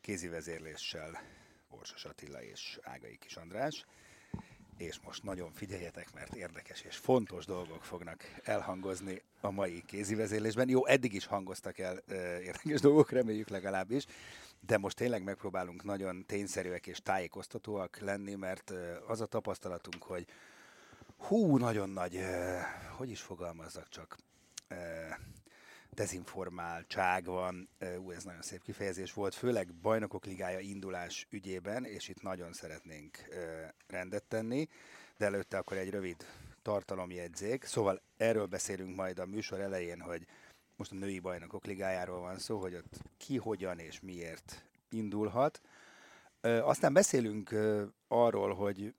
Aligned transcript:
kézi 0.00 0.28
vezérléssel 0.28 1.20
Borsos 1.70 2.04
Attila 2.04 2.42
és 2.42 2.78
Ágai 2.82 3.18
Kis 3.18 3.36
András 3.36 3.86
és 4.80 5.00
most 5.04 5.22
nagyon 5.22 5.52
figyeljetek, 5.52 6.14
mert 6.14 6.34
érdekes 6.34 6.80
és 6.80 6.96
fontos 6.96 7.44
dolgok 7.44 7.84
fognak 7.84 8.24
elhangozni 8.42 9.22
a 9.40 9.50
mai 9.50 9.82
kézivezérlésben. 9.86 10.68
Jó, 10.68 10.86
eddig 10.86 11.12
is 11.12 11.26
hangoztak 11.26 11.78
el 11.78 11.96
érdekes 12.42 12.80
dolgok, 12.80 13.10
reméljük 13.10 13.48
legalábbis, 13.48 14.06
de 14.60 14.78
most 14.78 14.96
tényleg 14.96 15.22
megpróbálunk 15.22 15.84
nagyon 15.84 16.26
tényszerűek 16.26 16.86
és 16.86 17.02
tájékoztatóak 17.02 17.98
lenni, 17.98 18.34
mert 18.34 18.72
az 19.06 19.20
a 19.20 19.26
tapasztalatunk, 19.26 20.02
hogy 20.02 20.26
hú, 21.16 21.56
nagyon 21.56 21.90
nagy, 21.90 22.20
hogy 22.96 23.10
is 23.10 23.20
fogalmazzak 23.20 23.88
csak, 23.88 24.16
dezinformáltság 25.94 27.24
van, 27.24 27.68
ú, 27.98 28.10
ez 28.10 28.24
nagyon 28.24 28.42
szép 28.42 28.62
kifejezés 28.62 29.12
volt, 29.12 29.34
főleg 29.34 29.74
bajnokok 29.74 30.24
ligája 30.24 30.58
indulás 30.58 31.26
ügyében, 31.30 31.84
és 31.84 32.08
itt 32.08 32.22
nagyon 32.22 32.52
szeretnénk 32.52 33.18
rendet 33.86 34.24
tenni, 34.24 34.68
de 35.16 35.24
előtte 35.24 35.58
akkor 35.58 35.76
egy 35.76 35.90
rövid 35.90 36.26
tartalomjegyzék. 36.62 37.64
Szóval 37.64 38.02
erről 38.16 38.46
beszélünk 38.46 38.96
majd 38.96 39.18
a 39.18 39.26
műsor 39.26 39.60
elején, 39.60 40.00
hogy 40.00 40.26
most 40.76 40.92
a 40.92 40.94
női 40.94 41.18
bajnokok 41.18 41.64
ligájáról 41.64 42.20
van 42.20 42.38
szó, 42.38 42.58
hogy 42.58 42.74
ott 42.74 43.02
ki, 43.16 43.36
hogyan 43.36 43.78
és 43.78 44.00
miért 44.00 44.64
indulhat. 44.90 45.60
Aztán 46.40 46.92
beszélünk 46.92 47.54
arról, 48.08 48.54
hogy 48.54 48.94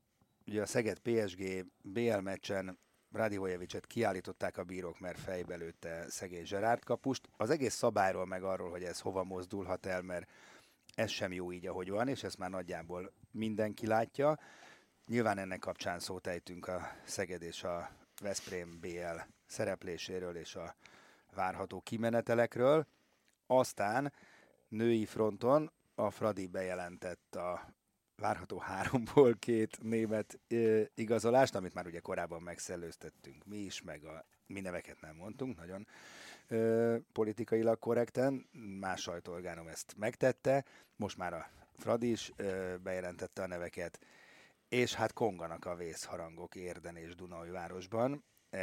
ugye 0.47 0.61
a 0.61 0.65
Szeged 0.65 0.99
PSG 0.99 1.65
BL 1.81 2.17
meccsen 2.17 2.77
Radivojevicet 3.11 3.87
kiállították 3.87 4.57
a 4.57 4.63
bírók, 4.63 4.99
mert 4.99 5.19
fejbe 5.19 5.55
lőtte 5.55 6.09
szegény 6.09 6.45
Zserárd 6.45 6.83
kapust. 6.83 7.29
Az 7.37 7.49
egész 7.49 7.73
szabályról 7.73 8.25
meg 8.25 8.43
arról, 8.43 8.69
hogy 8.69 8.83
ez 8.83 8.99
hova 8.99 9.23
mozdulhat 9.23 9.85
el, 9.85 10.01
mert 10.01 10.29
ez 10.95 11.09
sem 11.09 11.31
jó 11.31 11.51
így, 11.51 11.67
ahogy 11.67 11.89
van, 11.89 12.07
és 12.07 12.23
ezt 12.23 12.37
már 12.37 12.49
nagyjából 12.49 13.13
mindenki 13.31 13.87
látja. 13.87 14.39
Nyilván 15.07 15.37
ennek 15.37 15.59
kapcsán 15.59 15.99
szót 15.99 16.27
ejtünk 16.27 16.67
a 16.67 16.91
Szeged 17.05 17.41
és 17.41 17.63
a 17.63 17.89
Veszprém 18.21 18.79
BL 18.79 19.19
szerepléséről 19.45 20.35
és 20.35 20.55
a 20.55 20.75
várható 21.35 21.81
kimenetelekről. 21.81 22.87
Aztán 23.47 24.13
női 24.67 25.05
fronton 25.05 25.71
a 25.95 26.09
Fradi 26.09 26.47
bejelentett 26.47 27.35
a 27.35 27.73
várható 28.21 28.57
háromból 28.57 29.35
két 29.39 29.77
német 29.81 30.39
ö, 30.47 30.81
igazolást, 30.95 31.55
amit 31.55 31.73
már 31.73 31.85
ugye 31.85 31.99
korábban 31.99 32.41
megszellőztettünk 32.41 33.45
mi 33.45 33.57
is, 33.57 33.81
meg 33.81 34.05
a 34.05 34.25
mi 34.45 34.59
neveket 34.59 35.01
nem 35.01 35.15
mondtunk, 35.15 35.57
nagyon 35.57 35.87
ö, 36.47 36.97
politikailag 37.11 37.79
korrekten, 37.79 38.49
más 38.79 39.01
sajtóorgánom 39.01 39.67
ezt 39.67 39.93
megtette, 39.97 40.65
most 40.95 41.17
már 41.17 41.33
a 41.33 41.49
Fradi 41.77 42.11
is 42.11 42.31
ö, 42.35 42.75
bejelentette 42.83 43.41
a 43.43 43.47
neveket, 43.47 43.99
és 44.69 44.93
hát 44.93 45.13
konganak 45.13 45.65
a 45.65 45.75
vészharangok 45.75 46.55
Érden 46.55 46.95
és 46.95 47.15
Dunajvárosban, 47.15 48.23
e, 48.49 48.57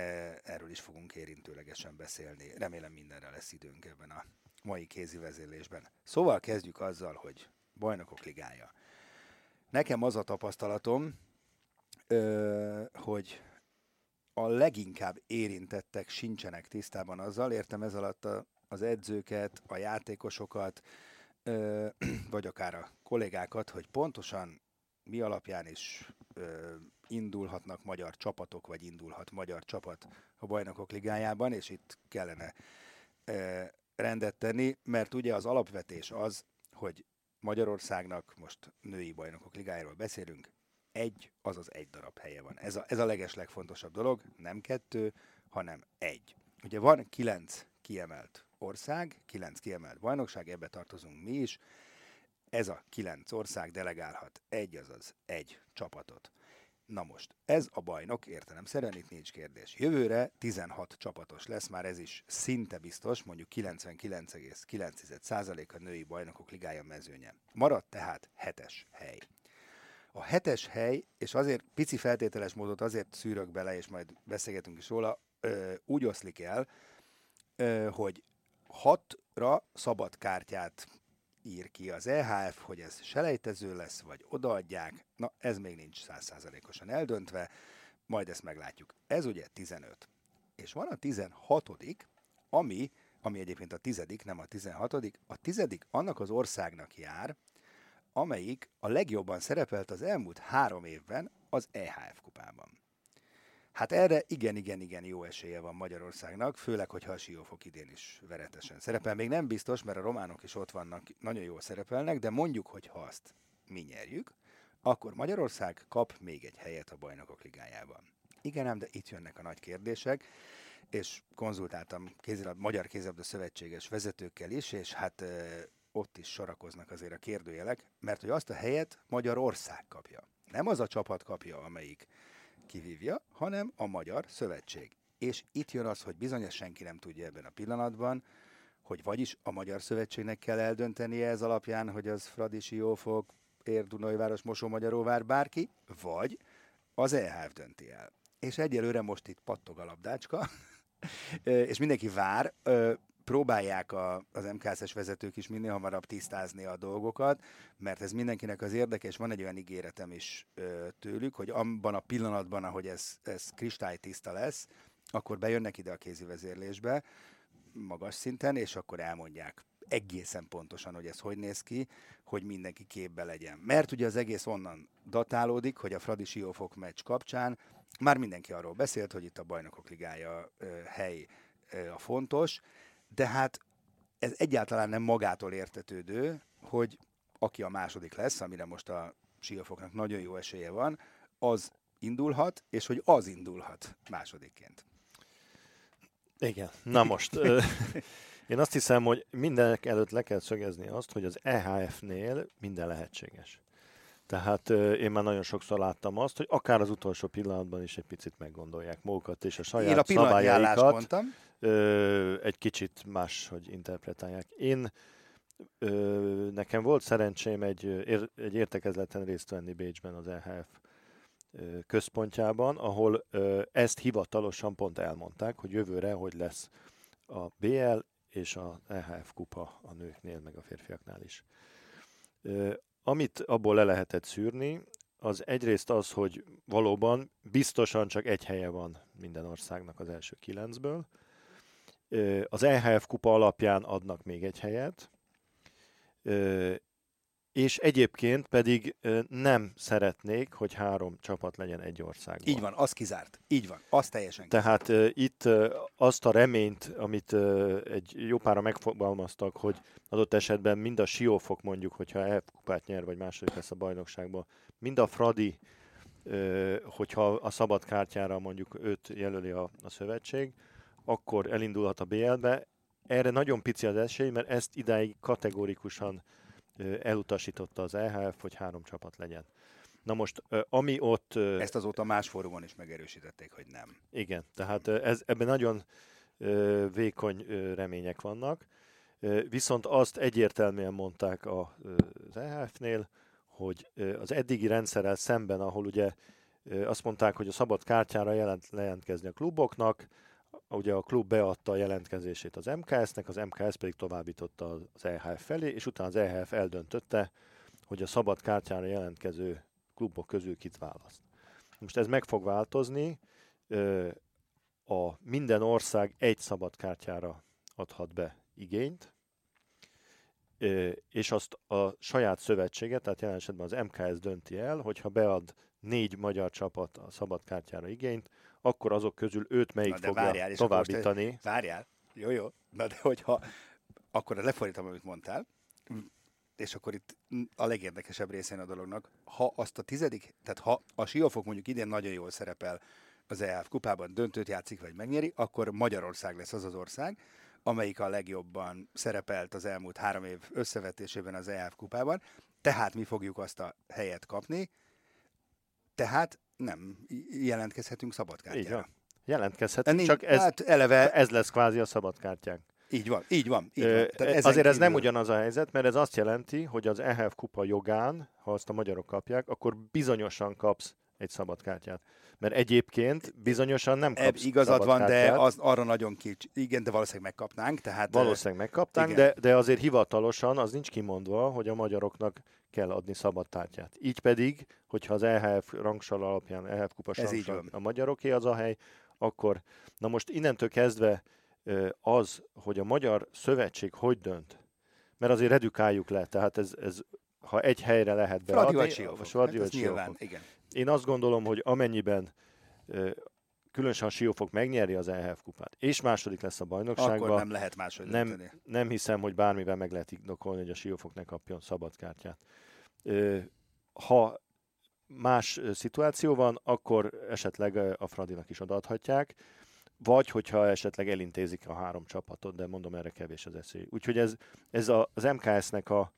erről 0.44 0.70
is 0.70 0.80
fogunk 0.80 1.14
érintőlegesen 1.14 1.96
beszélni. 1.96 2.52
Remélem 2.56 2.92
mindenre 2.92 3.30
lesz 3.30 3.52
időnk 3.52 3.84
ebben 3.84 4.10
a 4.10 4.24
mai 4.62 4.86
kézi 4.86 5.18
vezérlésben. 5.18 5.88
Szóval 6.02 6.40
kezdjük 6.40 6.80
azzal, 6.80 7.14
hogy 7.14 7.48
Bajnokok 7.74 8.24
Ligája. 8.24 8.72
Nekem 9.70 10.02
az 10.02 10.16
a 10.16 10.22
tapasztalatom, 10.22 11.18
hogy 12.92 13.42
a 14.34 14.46
leginkább 14.46 15.22
érintettek 15.26 16.08
sincsenek 16.08 16.68
tisztában 16.68 17.20
azzal, 17.20 17.52
értem 17.52 17.82
ez 17.82 17.94
alatt 17.94 18.24
a, 18.24 18.46
az 18.68 18.82
edzőket, 18.82 19.62
a 19.66 19.76
játékosokat, 19.76 20.82
vagy 22.30 22.46
akár 22.46 22.74
a 22.74 22.88
kollégákat, 23.02 23.70
hogy 23.70 23.86
pontosan 23.86 24.60
mi 25.04 25.20
alapján 25.20 25.66
is 25.66 26.12
indulhatnak 27.06 27.84
magyar 27.84 28.16
csapatok, 28.16 28.66
vagy 28.66 28.84
indulhat 28.84 29.30
magyar 29.30 29.64
csapat 29.64 30.08
a 30.38 30.46
bajnokok 30.46 30.90
ligájában, 30.90 31.52
és 31.52 31.68
itt 31.68 31.98
kellene 32.08 32.54
rendet 33.96 34.34
tenni, 34.34 34.76
mert 34.82 35.14
ugye 35.14 35.34
az 35.34 35.46
alapvetés 35.46 36.10
az, 36.10 36.44
hogy 36.72 37.04
Magyarországnak, 37.48 38.34
most 38.36 38.72
női 38.80 39.12
bajnokok 39.12 39.54
ligájáról 39.54 39.94
beszélünk, 39.94 40.48
egy, 40.92 41.32
azaz 41.42 41.72
egy 41.72 41.88
darab 41.90 42.18
helye 42.18 42.42
van. 42.42 42.58
Ez 42.58 42.76
a, 42.76 42.84
ez 42.88 42.98
a 42.98 43.04
leges 43.04 43.34
legfontosabb 43.34 43.92
dolog, 43.92 44.22
nem 44.36 44.60
kettő, 44.60 45.14
hanem 45.48 45.84
egy. 45.98 46.36
Ugye 46.62 46.78
van 46.78 47.08
kilenc 47.08 47.66
kiemelt 47.80 48.44
ország, 48.58 49.20
kilenc 49.26 49.58
kiemelt 49.58 50.00
bajnokság, 50.00 50.48
ebbe 50.48 50.68
tartozunk 50.68 51.24
mi 51.24 51.32
is. 51.32 51.58
Ez 52.50 52.68
a 52.68 52.82
kilenc 52.88 53.32
ország 53.32 53.70
delegálhat 53.70 54.40
egy, 54.48 54.76
azaz 54.76 55.14
egy 55.26 55.60
csapatot. 55.72 56.30
Na 56.88 57.02
most, 57.02 57.34
ez 57.44 57.68
a 57.72 57.80
bajnok 57.80 58.26
értelemszerűen 58.26 58.96
itt 58.96 59.10
nincs 59.10 59.32
kérdés. 59.32 59.74
Jövőre 59.78 60.30
16 60.38 60.94
csapatos 60.98 61.46
lesz, 61.46 61.68
már 61.68 61.84
ez 61.84 61.98
is 61.98 62.24
szinte 62.26 62.78
biztos, 62.78 63.22
mondjuk 63.22 63.48
99,9% 63.54 65.74
a 65.74 65.78
női 65.78 66.02
bajnokok 66.02 66.50
ligája 66.50 66.82
mezőnye. 66.82 67.34
Maradt 67.52 67.90
tehát 67.90 68.30
hetes 68.34 68.86
hely. 68.90 69.18
A 70.12 70.22
hetes 70.22 70.66
hely, 70.66 71.04
és 71.18 71.34
azért 71.34 71.64
pici 71.74 71.96
feltételes 71.96 72.54
módot 72.54 72.80
azért 72.80 73.14
szűrök 73.14 73.50
bele, 73.50 73.76
és 73.76 73.88
majd 73.88 74.12
beszélgetünk 74.24 74.78
is 74.78 74.88
róla, 74.88 75.20
ö, 75.40 75.74
úgy 75.84 76.04
oszlik 76.04 76.40
el, 76.40 76.68
ö, 77.56 77.88
hogy 77.92 78.22
hatra 78.68 79.66
szabad 79.74 80.18
kártyát 80.18 80.86
ír 81.48 81.70
ki 81.70 81.90
az 81.90 82.06
EHF, 82.06 82.62
hogy 82.62 82.80
ez 82.80 83.02
selejtező 83.02 83.76
lesz, 83.76 84.00
vagy 84.00 84.24
odaadják. 84.28 85.04
Na, 85.16 85.32
ez 85.38 85.58
még 85.58 85.76
nincs 85.76 86.04
százszázalékosan 86.04 86.90
eldöntve, 86.90 87.50
majd 88.06 88.28
ezt 88.28 88.42
meglátjuk. 88.42 88.94
Ez 89.06 89.24
ugye 89.24 89.46
15. 89.52 90.08
És 90.56 90.72
van 90.72 90.86
a 90.86 90.96
16 90.96 91.70
ami, 92.50 92.90
ami 93.20 93.40
egyébként 93.40 93.72
a 93.72 93.76
tizedik, 93.76 94.24
nem 94.24 94.38
a 94.38 94.44
16 94.44 94.92
a 95.26 95.36
tizedik 95.36 95.86
annak 95.90 96.20
az 96.20 96.30
országnak 96.30 96.96
jár, 96.96 97.36
amelyik 98.12 98.68
a 98.78 98.88
legjobban 98.88 99.40
szerepelt 99.40 99.90
az 99.90 100.02
elmúlt 100.02 100.38
három 100.38 100.84
évben 100.84 101.30
az 101.50 101.68
EHF 101.70 102.20
kupában. 102.22 102.78
Hát 103.78 103.92
erre 103.92 104.22
igen, 104.26 104.56
igen, 104.56 104.80
igen 104.80 105.04
jó 105.04 105.24
esélye 105.24 105.60
van 105.60 105.74
Magyarországnak, 105.74 106.56
főleg, 106.56 106.90
hogyha 106.90 107.12
a 107.12 107.16
Siófok 107.16 107.64
idén 107.64 107.90
is 107.90 108.22
veretesen 108.28 108.80
szerepel. 108.80 109.14
Még 109.14 109.28
nem 109.28 109.46
biztos, 109.46 109.82
mert 109.82 109.98
a 109.98 110.00
románok 110.00 110.42
is 110.42 110.54
ott 110.54 110.70
vannak, 110.70 111.02
nagyon 111.18 111.42
jól 111.42 111.60
szerepelnek, 111.60 112.18
de 112.18 112.30
mondjuk, 112.30 112.66
hogy 112.66 112.86
ha 112.86 112.98
azt 112.98 113.34
mi 113.68 113.80
nyerjük, 113.80 114.34
akkor 114.82 115.14
Magyarország 115.14 115.84
kap 115.88 116.14
még 116.20 116.44
egy 116.44 116.56
helyet 116.56 116.90
a 116.90 116.96
bajnokok 116.96 117.42
ligájában. 117.42 118.00
Igen, 118.40 118.66
ám, 118.66 118.78
de 118.78 118.86
itt 118.90 119.08
jönnek 119.08 119.38
a 119.38 119.42
nagy 119.42 119.60
kérdések, 119.60 120.24
és 120.90 121.22
konzultáltam 121.34 122.14
kézilabda, 122.20 122.60
Magyar 122.60 122.86
Kézilabda 122.86 123.22
Szövetséges 123.22 123.88
vezetőkkel 123.88 124.50
is, 124.50 124.72
és 124.72 124.92
hát 124.92 125.20
ö, 125.20 125.58
ott 125.92 126.18
is 126.18 126.28
sorakoznak 126.28 126.90
azért 126.90 127.12
a 127.12 127.18
kérdőjelek, 127.18 127.84
mert 128.00 128.20
hogy 128.20 128.30
azt 128.30 128.50
a 128.50 128.54
helyet 128.54 128.98
Magyarország 129.06 129.84
kapja. 129.88 130.28
Nem 130.44 130.66
az 130.66 130.80
a 130.80 130.86
csapat 130.86 131.22
kapja, 131.22 131.58
amelyik 131.58 132.06
kivívja, 132.68 133.22
hanem 133.32 133.72
a 133.76 133.86
Magyar 133.86 134.24
Szövetség. 134.28 134.96
És 135.18 135.44
itt 135.52 135.72
jön 135.72 135.86
az, 135.86 136.02
hogy 136.02 136.16
bizonyos 136.16 136.54
senki 136.54 136.84
nem 136.84 136.98
tudja 136.98 137.26
ebben 137.26 137.44
a 137.44 137.50
pillanatban, 137.50 138.24
hogy 138.82 139.02
vagyis 139.02 139.36
a 139.42 139.50
Magyar 139.50 139.82
Szövetségnek 139.82 140.38
kell 140.38 140.58
eldöntenie 140.58 141.28
ez 141.28 141.42
alapján, 141.42 141.90
hogy 141.90 142.08
az 142.08 142.26
Fradi 142.26 142.60
Siófok, 142.60 143.34
Ér, 143.62 143.86
Dunajváros, 143.86 144.42
Mosó-Magyaróvár, 144.42 145.26
bárki, 145.26 145.70
vagy 146.02 146.38
az 146.94 147.12
EHF 147.12 147.52
dönti 147.52 147.90
el. 147.90 148.12
És 148.38 148.58
egyelőre 148.58 149.00
most 149.00 149.28
itt 149.28 149.40
pattog 149.40 149.78
a 149.78 149.84
labdácska, 149.84 150.48
és 151.70 151.78
mindenki 151.78 152.08
vár, 152.08 152.54
próbálják 153.28 153.92
a, 153.92 154.22
az 154.32 154.44
MKS-es 154.44 154.92
vezetők 154.92 155.36
is 155.36 155.48
minél 155.48 155.72
hamarabb 155.72 156.04
tisztázni 156.04 156.64
a 156.64 156.76
dolgokat, 156.76 157.44
mert 157.76 158.02
ez 158.02 158.12
mindenkinek 158.12 158.62
az 158.62 158.72
érdekes, 158.72 159.16
van 159.16 159.30
egy 159.30 159.42
olyan 159.42 159.56
ígéretem 159.56 160.12
is 160.12 160.46
ö, 160.54 160.88
tőlük, 160.98 161.34
hogy 161.34 161.50
abban 161.50 161.94
a 161.94 162.00
pillanatban, 162.00 162.64
ahogy 162.64 162.86
ez, 162.86 163.18
ez 163.22 163.50
kristálytiszta 163.54 164.32
lesz, 164.32 164.68
akkor 165.10 165.38
bejönnek 165.38 165.78
ide 165.78 165.92
a 165.92 165.96
kézi 165.96 166.24
vezérlésbe, 166.24 167.02
magas 167.72 168.14
szinten, 168.14 168.56
és 168.56 168.76
akkor 168.76 169.00
elmondják 169.00 169.64
egészen 169.88 170.46
pontosan, 170.48 170.94
hogy 170.94 171.06
ez 171.06 171.18
hogy 171.18 171.38
néz 171.38 171.60
ki, 171.60 171.88
hogy 172.24 172.42
mindenki 172.42 172.84
képbe 172.84 173.24
legyen. 173.24 173.58
Mert 173.58 173.92
ugye 173.92 174.06
az 174.06 174.16
egész 174.16 174.46
onnan 174.46 174.88
datálódik, 175.04 175.76
hogy 175.76 175.92
a 175.92 175.98
Fradi 175.98 176.24
Siófok 176.24 176.76
meccs 176.76 177.02
kapcsán 177.02 177.58
már 178.00 178.16
mindenki 178.16 178.52
arról 178.52 178.72
beszélt, 178.72 179.12
hogy 179.12 179.24
itt 179.24 179.38
a 179.38 179.44
Bajnokok 179.44 179.88
Ligája 179.88 180.50
ö, 180.58 180.66
hely 180.86 181.26
ö, 181.70 181.90
a 181.90 181.98
fontos, 181.98 182.60
de 183.14 183.26
hát 183.26 183.58
ez 184.18 184.34
egyáltalán 184.36 184.88
nem 184.88 185.02
magától 185.02 185.52
értetődő, 185.52 186.42
hogy 186.60 186.98
aki 187.38 187.62
a 187.62 187.68
második 187.68 188.14
lesz, 188.14 188.40
amire 188.40 188.64
most 188.64 188.88
a 188.88 189.14
Siófoknak 189.40 189.92
nagyon 189.92 190.20
jó 190.20 190.36
esélye 190.36 190.70
van, 190.70 190.98
az 191.38 191.72
indulhat, 191.98 192.64
és 192.70 192.86
hogy 192.86 193.02
az 193.04 193.26
indulhat 193.26 193.96
másodikként. 194.10 194.84
Igen, 196.38 196.70
na 196.82 197.04
most 197.04 197.34
én 198.48 198.58
azt 198.58 198.72
hiszem, 198.72 199.04
hogy 199.04 199.26
mindenek 199.30 199.86
előtt 199.86 200.10
le 200.10 200.22
kell 200.22 200.40
szögezni 200.40 200.88
azt, 200.88 201.12
hogy 201.12 201.24
az 201.24 201.38
EHF-nél 201.42 202.48
minden 202.60 202.86
lehetséges. 202.86 203.60
Tehát 204.28 204.70
én 205.00 205.10
már 205.10 205.24
nagyon 205.24 205.42
sokszor 205.42 205.78
láttam 205.78 206.18
azt, 206.18 206.36
hogy 206.36 206.46
akár 206.50 206.80
az 206.80 206.90
utolsó 206.90 207.28
pillanatban 207.28 207.82
is 207.82 207.98
egy 207.98 208.04
picit 208.04 208.32
meggondolják 208.38 209.02
magukat, 209.02 209.44
és 209.44 209.58
a 209.58 209.62
saját 209.62 209.90
én 210.10 210.18
a 210.18 210.22
szabályaikat 210.22 210.92
mondtam. 210.92 211.34
egy 212.42 212.58
kicsit 212.58 213.04
más, 213.06 213.48
hogy 213.48 213.72
interpretálják. 213.72 214.46
Én 214.56 214.92
nekem 216.54 216.82
volt 216.82 217.02
szerencsém 217.02 217.62
egy, 217.62 217.86
egy 218.36 218.54
értekezleten 218.54 219.24
részt 219.24 219.50
venni 219.50 219.72
Bécsben 219.72 220.14
az 220.14 220.26
EHF 220.28 220.68
központjában, 221.86 222.76
ahol 222.76 223.24
ezt 223.72 223.98
hivatalosan 223.98 224.74
pont 224.74 224.98
elmondták, 224.98 225.60
hogy 225.60 225.70
jövőre 225.70 226.12
hogy 226.12 226.34
lesz 226.34 226.70
a 227.26 227.46
BL 227.56 227.98
és 228.30 228.56
a 228.56 228.80
EHF 228.88 229.32
kupa 229.34 229.80
a 229.82 229.92
nőknél, 229.92 230.40
meg 230.40 230.56
a 230.56 230.62
férfiaknál 230.62 231.22
is. 231.22 231.44
Amit 233.08 233.40
abból 233.40 233.74
le 233.74 233.84
lehetett 233.84 234.24
szűrni, 234.24 234.82
az 235.18 235.46
egyrészt 235.46 235.90
az, 235.90 236.12
hogy 236.12 236.44
valóban 236.64 237.30
biztosan 237.40 238.08
csak 238.08 238.26
egy 238.26 238.44
helye 238.44 238.68
van 238.68 238.98
minden 239.20 239.44
országnak 239.44 240.00
az 240.00 240.08
első 240.08 240.36
kilencből. 240.40 241.06
Az 242.48 242.62
EHF 242.62 243.06
kupa 243.06 243.34
alapján 243.34 243.82
adnak 243.82 244.24
még 244.24 244.44
egy 244.44 244.58
helyet, 244.58 245.10
és 247.58 247.76
egyébként 247.76 248.46
pedig 248.46 248.94
nem 249.28 249.72
szeretnék, 249.76 250.52
hogy 250.52 250.74
három 250.74 251.16
csapat 251.20 251.56
legyen 251.56 251.80
egy 251.80 252.02
országban. 252.02 252.48
Így 252.48 252.60
van, 252.60 252.72
az 252.76 252.92
kizárt. 252.92 253.40
Így 253.48 253.68
van, 253.68 253.80
az 253.90 254.08
teljesen 254.08 254.48
kizárt. 254.48 254.84
Tehát 254.84 255.16
itt 255.16 255.48
azt 255.96 256.26
a 256.26 256.30
reményt, 256.30 256.92
amit 256.96 257.32
egy 257.84 258.12
jó 258.16 258.38
pára 258.38 258.60
megfogalmaztak, 258.60 259.56
hogy 259.56 259.76
adott 260.08 260.34
esetben 260.34 260.78
mind 260.78 261.00
a 261.00 261.06
Siófok 261.06 261.62
mondjuk, 261.62 261.92
hogyha 261.92 262.26
EF 262.26 262.44
kupát 262.54 262.86
nyer, 262.86 263.04
vagy 263.04 263.16
második 263.16 263.54
lesz 263.54 263.70
a 263.70 263.74
bajnokságban, 263.74 264.46
mind 264.78 264.98
a 264.98 265.06
Fradi, 265.06 265.58
hogyha 266.84 267.32
a 267.32 267.50
szabad 267.50 267.84
kártyára 267.84 268.38
mondjuk 268.38 268.78
őt 268.82 269.10
jelöli 269.14 269.50
a, 269.50 269.70
a 269.82 269.90
szövetség, 269.90 270.52
akkor 271.04 271.52
elindulhat 271.52 272.00
a 272.00 272.04
BL-be. 272.04 272.66
Erre 273.06 273.30
nagyon 273.30 273.62
pici 273.62 273.86
az 273.86 273.96
esély, 273.96 274.30
mert 274.30 274.48
ezt 274.48 274.76
idáig 274.76 275.16
kategórikusan 275.20 276.22
elutasította 277.02 277.82
az 277.82 277.94
EHF, 277.94 278.40
hogy 278.40 278.54
három 278.54 278.82
csapat 278.82 279.16
legyen. 279.16 279.44
Na 280.02 280.14
most, 280.14 280.42
ami 280.68 281.00
ott... 281.00 281.36
Ezt 281.36 281.74
azóta 281.74 282.04
más 282.04 282.28
fórumon 282.28 282.64
is 282.64 282.74
megerősítették, 282.74 283.52
hogy 283.52 283.66
nem. 283.72 283.96
Igen, 284.10 284.44
tehát 284.54 284.88
ez, 284.88 285.22
ebben 285.26 285.46
nagyon 285.46 285.82
vékony 286.92 287.46
remények 287.74 288.20
vannak. 288.20 288.66
Viszont 289.48 289.86
azt 289.86 290.16
egyértelműen 290.16 290.92
mondták 290.92 291.46
az 291.46 292.36
EHF-nél, 292.36 293.08
hogy 293.46 293.90
az 294.20 294.32
eddigi 294.32 294.66
rendszerrel 294.66 295.14
szemben, 295.14 295.60
ahol 295.60 295.86
ugye 295.86 296.12
azt 296.84 297.04
mondták, 297.04 297.36
hogy 297.36 297.48
a 297.48 297.52
szabad 297.52 297.84
kártyára 297.84 298.32
jelent, 298.32 298.68
jelentkezni 298.72 299.28
a 299.28 299.32
kluboknak, 299.32 300.08
ugye 300.68 300.92
a 300.92 301.02
klub 301.02 301.28
beadta 301.28 301.72
a 301.72 301.76
jelentkezését 301.76 302.56
az 302.56 302.66
MKS-nek, 302.66 303.28
az 303.28 303.36
MKS 303.36 303.76
pedig 303.76 303.94
továbbította 303.94 304.70
az 304.92 305.04
EHF 305.04 305.44
felé, 305.44 305.68
és 305.68 305.86
utána 305.86 306.08
az 306.08 306.16
EHF 306.16 306.52
eldöntötte, 306.52 307.30
hogy 307.84 308.02
a 308.02 308.06
szabad 308.06 308.40
kártyára 308.40 308.86
jelentkező 308.86 309.64
klubok 309.94 310.26
közül 310.26 310.56
kit 310.56 310.78
választ. 310.78 311.20
Most 311.78 311.96
ez 311.96 312.06
meg 312.06 312.24
fog 312.24 312.44
változni, 312.44 313.18
a 314.84 315.12
minden 315.20 315.62
ország 315.62 316.14
egy 316.18 316.38
szabad 316.38 316.76
kártyára 316.76 317.44
adhat 317.74 318.14
be 318.14 318.36
igényt, 318.54 319.12
és 321.08 321.30
azt 321.30 321.58
a 321.68 321.94
saját 321.98 322.38
szövetsége, 322.40 322.98
tehát 322.98 323.20
jelen 323.20 323.36
esetben 323.36 323.66
az 323.66 323.84
MKS 323.84 324.18
dönti 324.18 324.58
el, 324.58 324.78
hogyha 324.78 325.08
bead 325.08 325.54
négy 325.80 326.16
magyar 326.16 326.50
csapat 326.50 326.96
a 326.96 327.10
szabad 327.10 327.44
kártyára 327.44 327.88
igényt, 327.88 328.30
akkor 328.60 328.92
azok 328.92 329.14
közül 329.14 329.46
őt 329.48 329.74
melyik 329.74 329.92
Na, 329.92 329.98
fogja 329.98 330.22
várjál, 330.22 330.54
továbbítani. 330.54 331.26
Most, 331.26 331.42
várjál, 331.42 331.86
jó, 332.12 332.30
jó, 332.30 332.52
na 332.70 332.86
de 332.86 332.98
hogyha, 333.00 333.42
akkor 334.10 334.36
lefordítom, 334.36 334.86
amit 334.86 335.04
mondtál, 335.04 335.46
és 336.56 336.74
akkor 336.74 336.94
itt 336.94 337.16
a 337.56 337.66
legérdekesebb 337.66 338.30
részén 338.30 338.58
a 338.58 338.64
dolognak, 338.64 339.10
ha 339.24 339.52
azt 339.56 339.78
a 339.78 339.82
tizedik, 339.82 340.34
tehát 340.42 340.58
ha 340.58 340.82
a 340.94 341.06
Siófok 341.06 341.44
mondjuk 341.44 341.68
idén 341.68 341.88
nagyon 341.88 342.12
jól 342.12 342.30
szerepel 342.30 342.80
az 343.26 343.40
EF 343.40 343.68
kupában, 343.68 344.14
döntőt 344.14 344.48
játszik 344.48 344.80
vagy 344.80 344.94
megnyeri, 344.94 345.32
akkor 345.36 345.70
Magyarország 345.70 346.36
lesz 346.36 346.52
az 346.52 346.64
az 346.64 346.74
ország, 346.74 347.18
amelyik 347.62 348.00
a 348.00 348.08
legjobban 348.08 348.90
szerepelt 348.92 349.54
az 349.54 349.64
elmúlt 349.64 349.96
három 349.96 350.24
év 350.24 350.38
összevetésében 350.50 351.34
az 351.34 351.48
EF 351.48 351.74
kupában, 351.76 352.22
tehát 352.60 352.94
mi 352.94 353.04
fogjuk 353.04 353.38
azt 353.38 353.60
a 353.60 353.76
helyet 353.88 354.26
kapni, 354.26 354.70
tehát 355.94 356.38
nem 356.58 356.96
jelentkezhetünk 357.30 358.12
szabadkártyára. 358.12 358.88
Jelentkezhetünk, 359.24 360.02
csak 360.02 360.22
ez, 360.22 360.38
hát 360.38 360.60
eleve... 360.60 361.12
ez 361.12 361.30
lesz 361.30 361.50
kvázi 361.50 361.78
a 361.78 361.84
szabadkártyánk. 361.84 362.60
Így 362.90 363.08
van, 363.08 363.24
így 363.28 363.48
van. 363.48 363.70
Így 363.74 363.84
van. 363.84 364.08
Tehát 364.16 364.44
azért 364.44 364.66
ez 364.66 364.78
nem 364.78 364.94
ugyanaz 364.94 365.28
a 365.28 365.36
helyzet, 365.36 365.72
mert 365.72 365.86
ez 365.86 365.94
azt 365.94 366.16
jelenti, 366.16 366.62
hogy 366.62 366.86
az 366.86 366.98
EHF 366.98 367.34
kupa 367.34 367.64
jogán, 367.64 368.28
ha 368.42 368.52
azt 368.52 368.68
a 368.68 368.72
magyarok 368.72 369.06
kapják, 369.06 369.48
akkor 369.48 369.76
bizonyosan 369.76 370.56
kapsz 370.56 370.94
egy 371.16 371.30
szabadkártyát. 371.30 372.00
Mert 372.38 372.54
egyébként 372.54 373.34
bizonyosan 373.42 373.98
nem 373.98 374.14
kapsz 374.14 374.44
Igazad 374.44 374.84
van, 374.84 375.06
de 375.06 375.32
az 375.32 375.56
arra 375.58 375.84
nagyon 375.84 376.16
kicsi. 376.16 376.50
Igen, 376.54 376.82
de 376.82 376.90
valószínűleg 376.90 377.24
megkapnánk. 377.24 377.80
Tehát, 377.80 378.12
valószínűleg 378.12 378.58
megkapnánk, 378.58 379.12
de, 379.12 379.34
de 379.40 379.56
azért 379.56 379.80
hivatalosan 379.80 380.58
az 380.58 380.72
nincs 380.72 380.90
kimondva, 380.90 381.48
hogy 381.48 381.68
a 381.68 381.74
magyaroknak 381.74 382.40
kell 382.70 382.90
adni 382.90 383.14
szabad 383.14 383.48
tártyát. 383.48 383.96
Így 384.00 384.18
pedig, 384.18 384.66
hogyha 384.86 385.14
az 385.14 385.22
EHF 385.22 385.72
rangsal 385.72 386.22
alapján, 386.22 386.66
EHF 386.66 386.92
kupa 386.94 387.12
a 387.70 387.78
magyaroké 387.78 388.30
az 388.30 388.44
a 388.44 388.54
hely, 388.54 388.76
akkor, 389.18 389.62
na 389.98 390.08
most 390.08 390.28
innentől 390.28 390.68
kezdve 390.68 391.22
az, 392.00 392.42
hogy 392.54 392.78
a 392.78 392.84
Magyar 392.84 393.28
Szövetség 393.32 393.94
hogy 393.94 394.20
dönt, 394.20 394.58
mert 395.18 395.32
azért 395.32 395.50
redukáljuk 395.50 396.08
le, 396.08 396.26
tehát 396.26 396.58
ez, 396.58 396.74
ez 396.80 397.00
ha 397.40 397.60
egy 397.60 397.80
helyre 397.80 398.14
lehet 398.14 398.44
beadni, 398.44 398.92
Fradi 399.24 399.58
vagy 399.58 399.58
hát 399.60 399.72
nyilván, 399.72 400.16
igen. 400.18 400.40
Én 400.72 400.88
azt 400.88 401.04
gondolom, 401.04 401.44
hogy 401.44 401.60
amennyiben 401.64 402.32
különösen 403.78 404.08
a 404.08 404.10
Siófok 404.10 404.50
megnyeri 404.50 404.94
az 404.94 405.08
EHF 405.08 405.42
kupát, 405.42 405.76
és 405.78 406.00
második 406.00 406.40
lesz 406.40 406.60
a 406.60 406.64
bajnokságban. 406.64 407.16
Akkor 407.16 407.38
nem 407.38 407.50
lehet 407.50 407.76
máshogy 407.76 408.06
nem, 408.06 408.50
nem 408.64 408.88
hiszem, 408.88 409.20
hogy 409.20 409.34
bármivel 409.34 409.76
meg 409.76 409.92
lehet 409.92 410.12
ignokolni, 410.12 410.60
hogy 410.60 410.70
a 410.70 410.74
Siófok 410.74 411.14
ne 411.14 411.24
kapjon 411.24 411.60
szabadkártyát. 411.60 412.38
Ha 413.92 414.40
más 415.06 415.60
szituáció 415.72 416.34
van, 416.34 416.60
akkor 416.64 417.10
esetleg 417.30 417.76
a 417.76 418.06
Fradinak 418.06 418.50
is 418.50 418.60
odaadhatják, 418.60 419.34
vagy 419.96 420.28
hogyha 420.28 420.68
esetleg 420.68 421.08
elintézik 421.08 421.68
a 421.68 421.74
három 421.74 422.04
csapatot, 422.06 422.54
de 422.54 422.66
mondom, 422.66 422.94
erre 422.94 423.10
kevés 423.10 423.46
az 423.46 423.54
esély. 423.54 423.86
Úgyhogy 423.90 424.18
ez, 424.18 424.34
ez 424.70 424.88
a, 424.88 425.10
az 425.14 425.22
MKS-nek 425.22 425.90
a, 425.90 426.12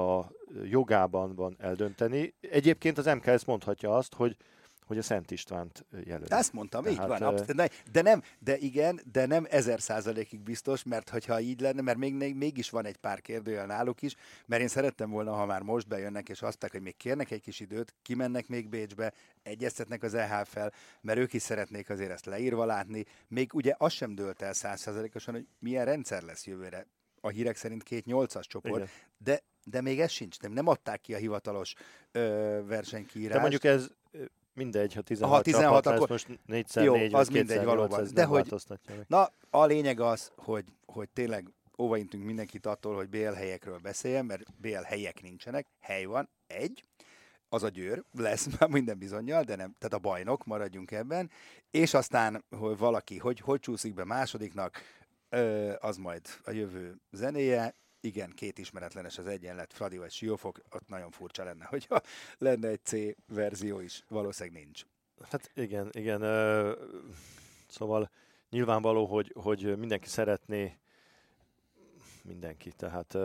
a 0.00 0.32
jogában 0.64 1.34
van 1.34 1.56
eldönteni. 1.58 2.34
Egyébként 2.40 2.98
az 2.98 3.06
MKS 3.06 3.44
mondhatja 3.44 3.96
azt, 3.96 4.14
hogy 4.14 4.36
hogy 4.88 4.98
a 4.98 5.02
Szent 5.02 5.30
Istvánt 5.30 5.86
jelöli. 6.04 6.26
Ezt 6.28 6.52
mondtam, 6.52 6.82
Tehát, 6.82 6.98
így 6.98 7.06
van. 7.06 7.22
absz- 7.22 7.54
ne, 7.54 7.66
De 7.92 8.02
nem, 8.02 8.22
de 8.38 8.56
igen, 8.56 9.00
de 9.12 9.26
nem 9.26 9.46
ezer 9.50 9.80
százalékig 9.80 10.40
biztos, 10.40 10.82
mert 10.82 11.08
hogyha 11.08 11.40
így 11.40 11.60
lenne, 11.60 11.82
mert 11.82 11.98
még, 11.98 12.14
még, 12.14 12.34
mégis 12.34 12.70
van 12.70 12.84
egy 12.84 12.96
pár 12.96 13.20
kérdőjel 13.20 13.66
náluk 13.66 14.02
is, 14.02 14.14
mert 14.46 14.62
én 14.62 14.68
szerettem 14.68 15.10
volna, 15.10 15.32
ha 15.32 15.46
már 15.46 15.62
most 15.62 15.88
bejönnek, 15.88 16.28
és 16.28 16.42
azt 16.42 16.66
hogy 16.70 16.82
még 16.82 16.96
kérnek 16.96 17.30
egy 17.30 17.40
kis 17.40 17.60
időt, 17.60 17.94
kimennek 18.02 18.48
még 18.48 18.68
Bécsbe, 18.68 19.12
egyeztetnek 19.42 20.02
az 20.02 20.14
EHF-fel, 20.14 20.72
mert 21.00 21.18
ők 21.18 21.32
is 21.32 21.42
szeretnék 21.42 21.90
azért 21.90 22.10
ezt 22.10 22.26
leírva 22.26 22.64
látni. 22.64 23.04
Még 23.28 23.54
ugye 23.54 23.74
az 23.78 23.92
sem 23.92 24.14
dőlt 24.14 24.42
el 24.42 24.52
százszázalékosan, 24.52 25.34
hogy 25.34 25.46
milyen 25.58 25.84
rendszer 25.84 26.22
lesz 26.22 26.46
jövőre. 26.46 26.86
A 27.20 27.28
hírek 27.28 27.56
szerint 27.56 27.82
két 27.82 28.04
nyolcas 28.04 28.46
csoport, 28.46 28.74
Igen. 28.76 28.88
de, 29.18 29.42
de 29.64 29.80
még 29.80 30.00
ez 30.00 30.10
sincs, 30.10 30.40
nem, 30.40 30.52
nem 30.52 30.66
adták 30.66 31.00
ki 31.00 31.14
a 31.14 31.16
hivatalos 31.16 31.74
ö, 32.12 32.20
versenykiírást. 32.66 33.34
De 33.34 33.40
mondjuk 33.40 33.64
ez 33.64 33.88
mindegy, 34.58 34.94
ha 34.94 35.00
16, 35.00 35.34
Ha 35.34 35.42
16, 35.42 35.64
csapat 35.64 35.84
lesz, 35.84 35.94
akkor- 35.94 36.08
most 36.08 36.28
4 36.46 36.66
Jó, 36.74 36.94
4 36.94 37.14
az 37.14 37.26
vagy 37.26 37.36
mindegy 37.36 37.58
2x8, 37.58 37.64
valóban. 37.64 38.08
De 38.14 38.24
hogy-. 38.24 38.54
Na, 39.06 39.32
a 39.50 39.64
lényeg 39.64 40.00
az, 40.00 40.32
hogy, 40.36 40.64
hogy 40.86 41.08
tényleg 41.08 41.52
óvaintünk 41.78 42.24
mindenkit 42.24 42.66
attól, 42.66 42.94
hogy 42.94 43.08
BL 43.08 43.32
helyekről 43.32 43.78
beszéljen, 43.78 44.24
mert 44.24 44.42
BL 44.60 44.82
helyek 44.84 45.22
nincsenek, 45.22 45.66
hely 45.80 46.04
van, 46.04 46.28
egy, 46.46 46.82
az 47.48 47.62
a 47.62 47.68
győr, 47.68 48.04
lesz 48.12 48.46
már 48.58 48.68
minden 48.68 48.98
bizonyal, 48.98 49.42
de 49.42 49.56
nem, 49.56 49.74
tehát 49.78 49.94
a 49.94 49.98
bajnok, 49.98 50.44
maradjunk 50.44 50.90
ebben, 50.90 51.30
és 51.70 51.94
aztán, 51.94 52.44
hogy 52.56 52.78
valaki, 52.78 53.18
hogy, 53.18 53.40
hogy 53.40 53.60
csúszik 53.60 53.94
be 53.94 54.04
másodiknak, 54.04 54.80
ö, 55.28 55.72
az 55.80 55.96
majd 55.96 56.26
a 56.44 56.50
jövő 56.50 56.96
zenéje, 57.10 57.74
igen, 58.00 58.30
két 58.34 58.58
ismeretlenes 58.58 59.18
az 59.18 59.26
egyenlet, 59.26 59.72
Fradi 59.72 59.98
vagy 59.98 60.10
Siófok, 60.10 60.60
ott 60.70 60.88
nagyon 60.88 61.10
furcsa 61.10 61.44
lenne, 61.44 61.64
hogyha 61.64 62.00
lenne 62.38 62.68
egy 62.68 62.84
C 62.84 62.92
verzió 63.26 63.80
is, 63.80 64.04
valószínűleg 64.08 64.62
nincs. 64.62 64.82
Hát 65.30 65.50
igen, 65.54 65.88
igen. 65.92 66.20
Szóval 67.68 68.10
nyilvánvaló, 68.50 69.06
hogy, 69.06 69.32
hogy 69.34 69.78
mindenki 69.78 70.08
szeretné, 70.08 70.78
mindenki, 72.22 72.72
tehát 72.72 73.16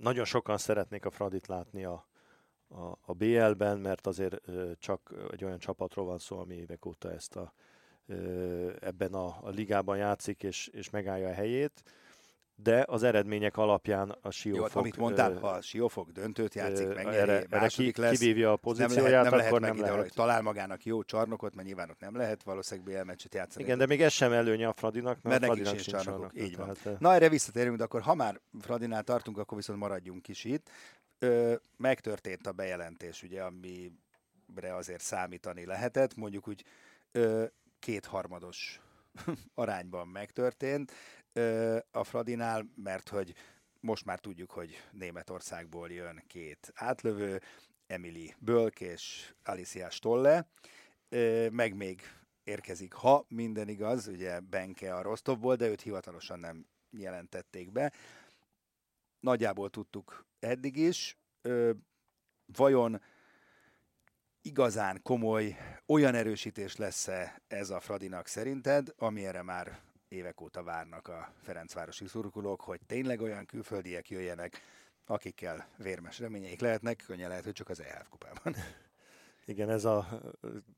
nagyon 0.00 0.24
sokan 0.24 0.58
szeretnék 0.58 1.04
a 1.04 1.10
Fradit 1.10 1.46
látni 1.46 1.84
a, 1.84 2.06
a, 2.68 2.98
a 3.00 3.12
BL-ben, 3.12 3.78
mert 3.78 4.06
azért 4.06 4.40
csak 4.78 5.14
egy 5.30 5.44
olyan 5.44 5.58
csapatról 5.58 6.04
van 6.04 6.18
szó, 6.18 6.38
ami 6.38 6.54
évek 6.54 6.86
óta 6.86 7.12
ezt 7.12 7.36
a, 7.36 7.52
ebben 8.80 9.14
a, 9.14 9.26
a 9.42 9.48
ligában 9.48 9.96
játszik, 9.96 10.42
és, 10.42 10.66
és 10.66 10.90
megállja 10.90 11.28
a 11.28 11.32
helyét. 11.32 11.82
De 12.62 12.84
az 12.88 13.02
eredmények 13.02 13.56
alapján 13.56 14.16
a 14.22 14.30
Siófok... 14.30 14.60
Jó, 14.60 14.66
hát, 14.66 14.76
amit 14.76 14.96
mondtál, 14.96 15.38
ha 15.38 15.48
a 15.48 15.60
Siófok 15.60 16.10
döntőt 16.10 16.54
játszik, 16.54 16.86
megnyeri, 16.86 17.16
erre, 17.16 17.32
erre 17.32 17.46
második 17.50 17.94
ki, 17.94 18.00
lesz, 18.00 18.18
kivívja 18.18 18.46
a 18.46 18.50
nem 18.50 18.58
pozícióját, 18.60 19.10
lehet, 19.10 19.22
nem 19.22 19.32
lehet 19.32 19.46
akkor 19.46 19.60
meg 19.60 19.70
nem 19.72 19.80
lehet. 19.80 20.00
hogy 20.00 20.12
talál 20.12 20.42
magának 20.42 20.84
jó 20.84 21.02
csarnokot, 21.02 21.54
mert 21.54 21.66
nyilván 21.66 21.90
ott 21.90 22.00
nem 22.00 22.16
lehet 22.16 22.42
valószínűleg 22.42 22.94
BL 22.94 23.04
meccset 23.04 23.34
játszani. 23.34 23.64
Igen, 23.64 23.78
de 23.78 23.86
még 23.86 24.02
ez 24.02 24.12
sem 24.12 24.32
előnye 24.32 24.68
a 24.68 24.72
Fradinak, 24.72 25.22
mert, 25.22 25.40
Mert 25.40 25.52
nekik 25.52 25.66
sincs 25.66 25.80
sincs 25.80 25.96
csarnokok, 25.96 26.32
csarnok. 26.32 26.48
így 26.48 26.56
van. 26.56 26.76
Tehát, 26.82 27.00
Na, 27.00 27.14
erre 27.14 27.28
visszatérünk, 27.28 27.76
de 27.76 27.84
akkor 27.84 28.00
ha 28.00 28.14
már 28.14 28.40
Fradinál 28.60 29.02
tartunk, 29.02 29.38
akkor 29.38 29.56
viszont 29.56 29.78
maradjunk 29.78 30.28
is 30.28 30.44
itt. 30.44 30.70
Ö, 31.18 31.54
megtörtént 31.76 32.46
a 32.46 32.52
bejelentés, 32.52 33.22
ugye, 33.22 33.42
amire 33.42 34.74
azért 34.74 35.02
számítani 35.02 35.66
lehetett, 35.66 36.16
mondjuk 36.16 36.48
úgy 36.48 36.64
ö, 37.12 37.44
kétharmados 37.78 38.80
arányban 39.54 40.08
megtörtént 40.08 40.92
a 41.90 42.04
Fradinál, 42.04 42.70
mert 42.74 43.08
hogy 43.08 43.34
most 43.80 44.04
már 44.04 44.18
tudjuk, 44.18 44.50
hogy 44.50 44.82
Németországból 44.92 45.90
jön 45.90 46.22
két 46.26 46.72
átlövő, 46.74 47.40
Emily 47.86 48.34
Bölk 48.38 48.80
és 48.80 49.34
Alicia 49.44 49.90
Stolle, 49.90 50.48
meg 51.50 51.74
még 51.74 52.02
érkezik, 52.44 52.92
ha 52.92 53.24
minden 53.28 53.68
igaz, 53.68 54.06
ugye 54.06 54.40
Benke 54.40 54.94
a 54.94 55.02
Rostovból, 55.02 55.56
de 55.56 55.68
őt 55.68 55.80
hivatalosan 55.80 56.38
nem 56.38 56.66
jelentették 56.90 57.72
be. 57.72 57.92
Nagyjából 59.20 59.70
tudtuk 59.70 60.26
eddig 60.38 60.76
is. 60.76 61.18
Vajon 62.46 63.02
igazán 64.42 65.02
komoly, 65.02 65.56
olyan 65.86 66.14
erősítés 66.14 66.76
lesz-e 66.76 67.42
ez 67.48 67.70
a 67.70 67.80
Fradinak 67.80 68.26
szerinted, 68.26 68.94
amire 68.96 69.42
már 69.42 69.80
évek 70.10 70.40
óta 70.40 70.62
várnak 70.62 71.08
a 71.08 71.32
Ferencvárosi 71.42 72.06
szurkolók, 72.06 72.60
hogy 72.60 72.80
tényleg 72.86 73.20
olyan 73.20 73.46
külföldiek 73.46 74.10
jöjjenek, 74.10 74.60
akikkel 75.06 75.66
vérmes 75.76 76.18
reményeik 76.18 76.60
lehetnek, 76.60 77.02
könnyen 77.06 77.28
lehet, 77.28 77.44
hogy 77.44 77.52
csak 77.52 77.68
az 77.68 77.80
EHF 77.82 78.08
kupában. 78.08 78.54
Igen, 79.46 79.70
ez 79.70 79.84
a 79.84 80.20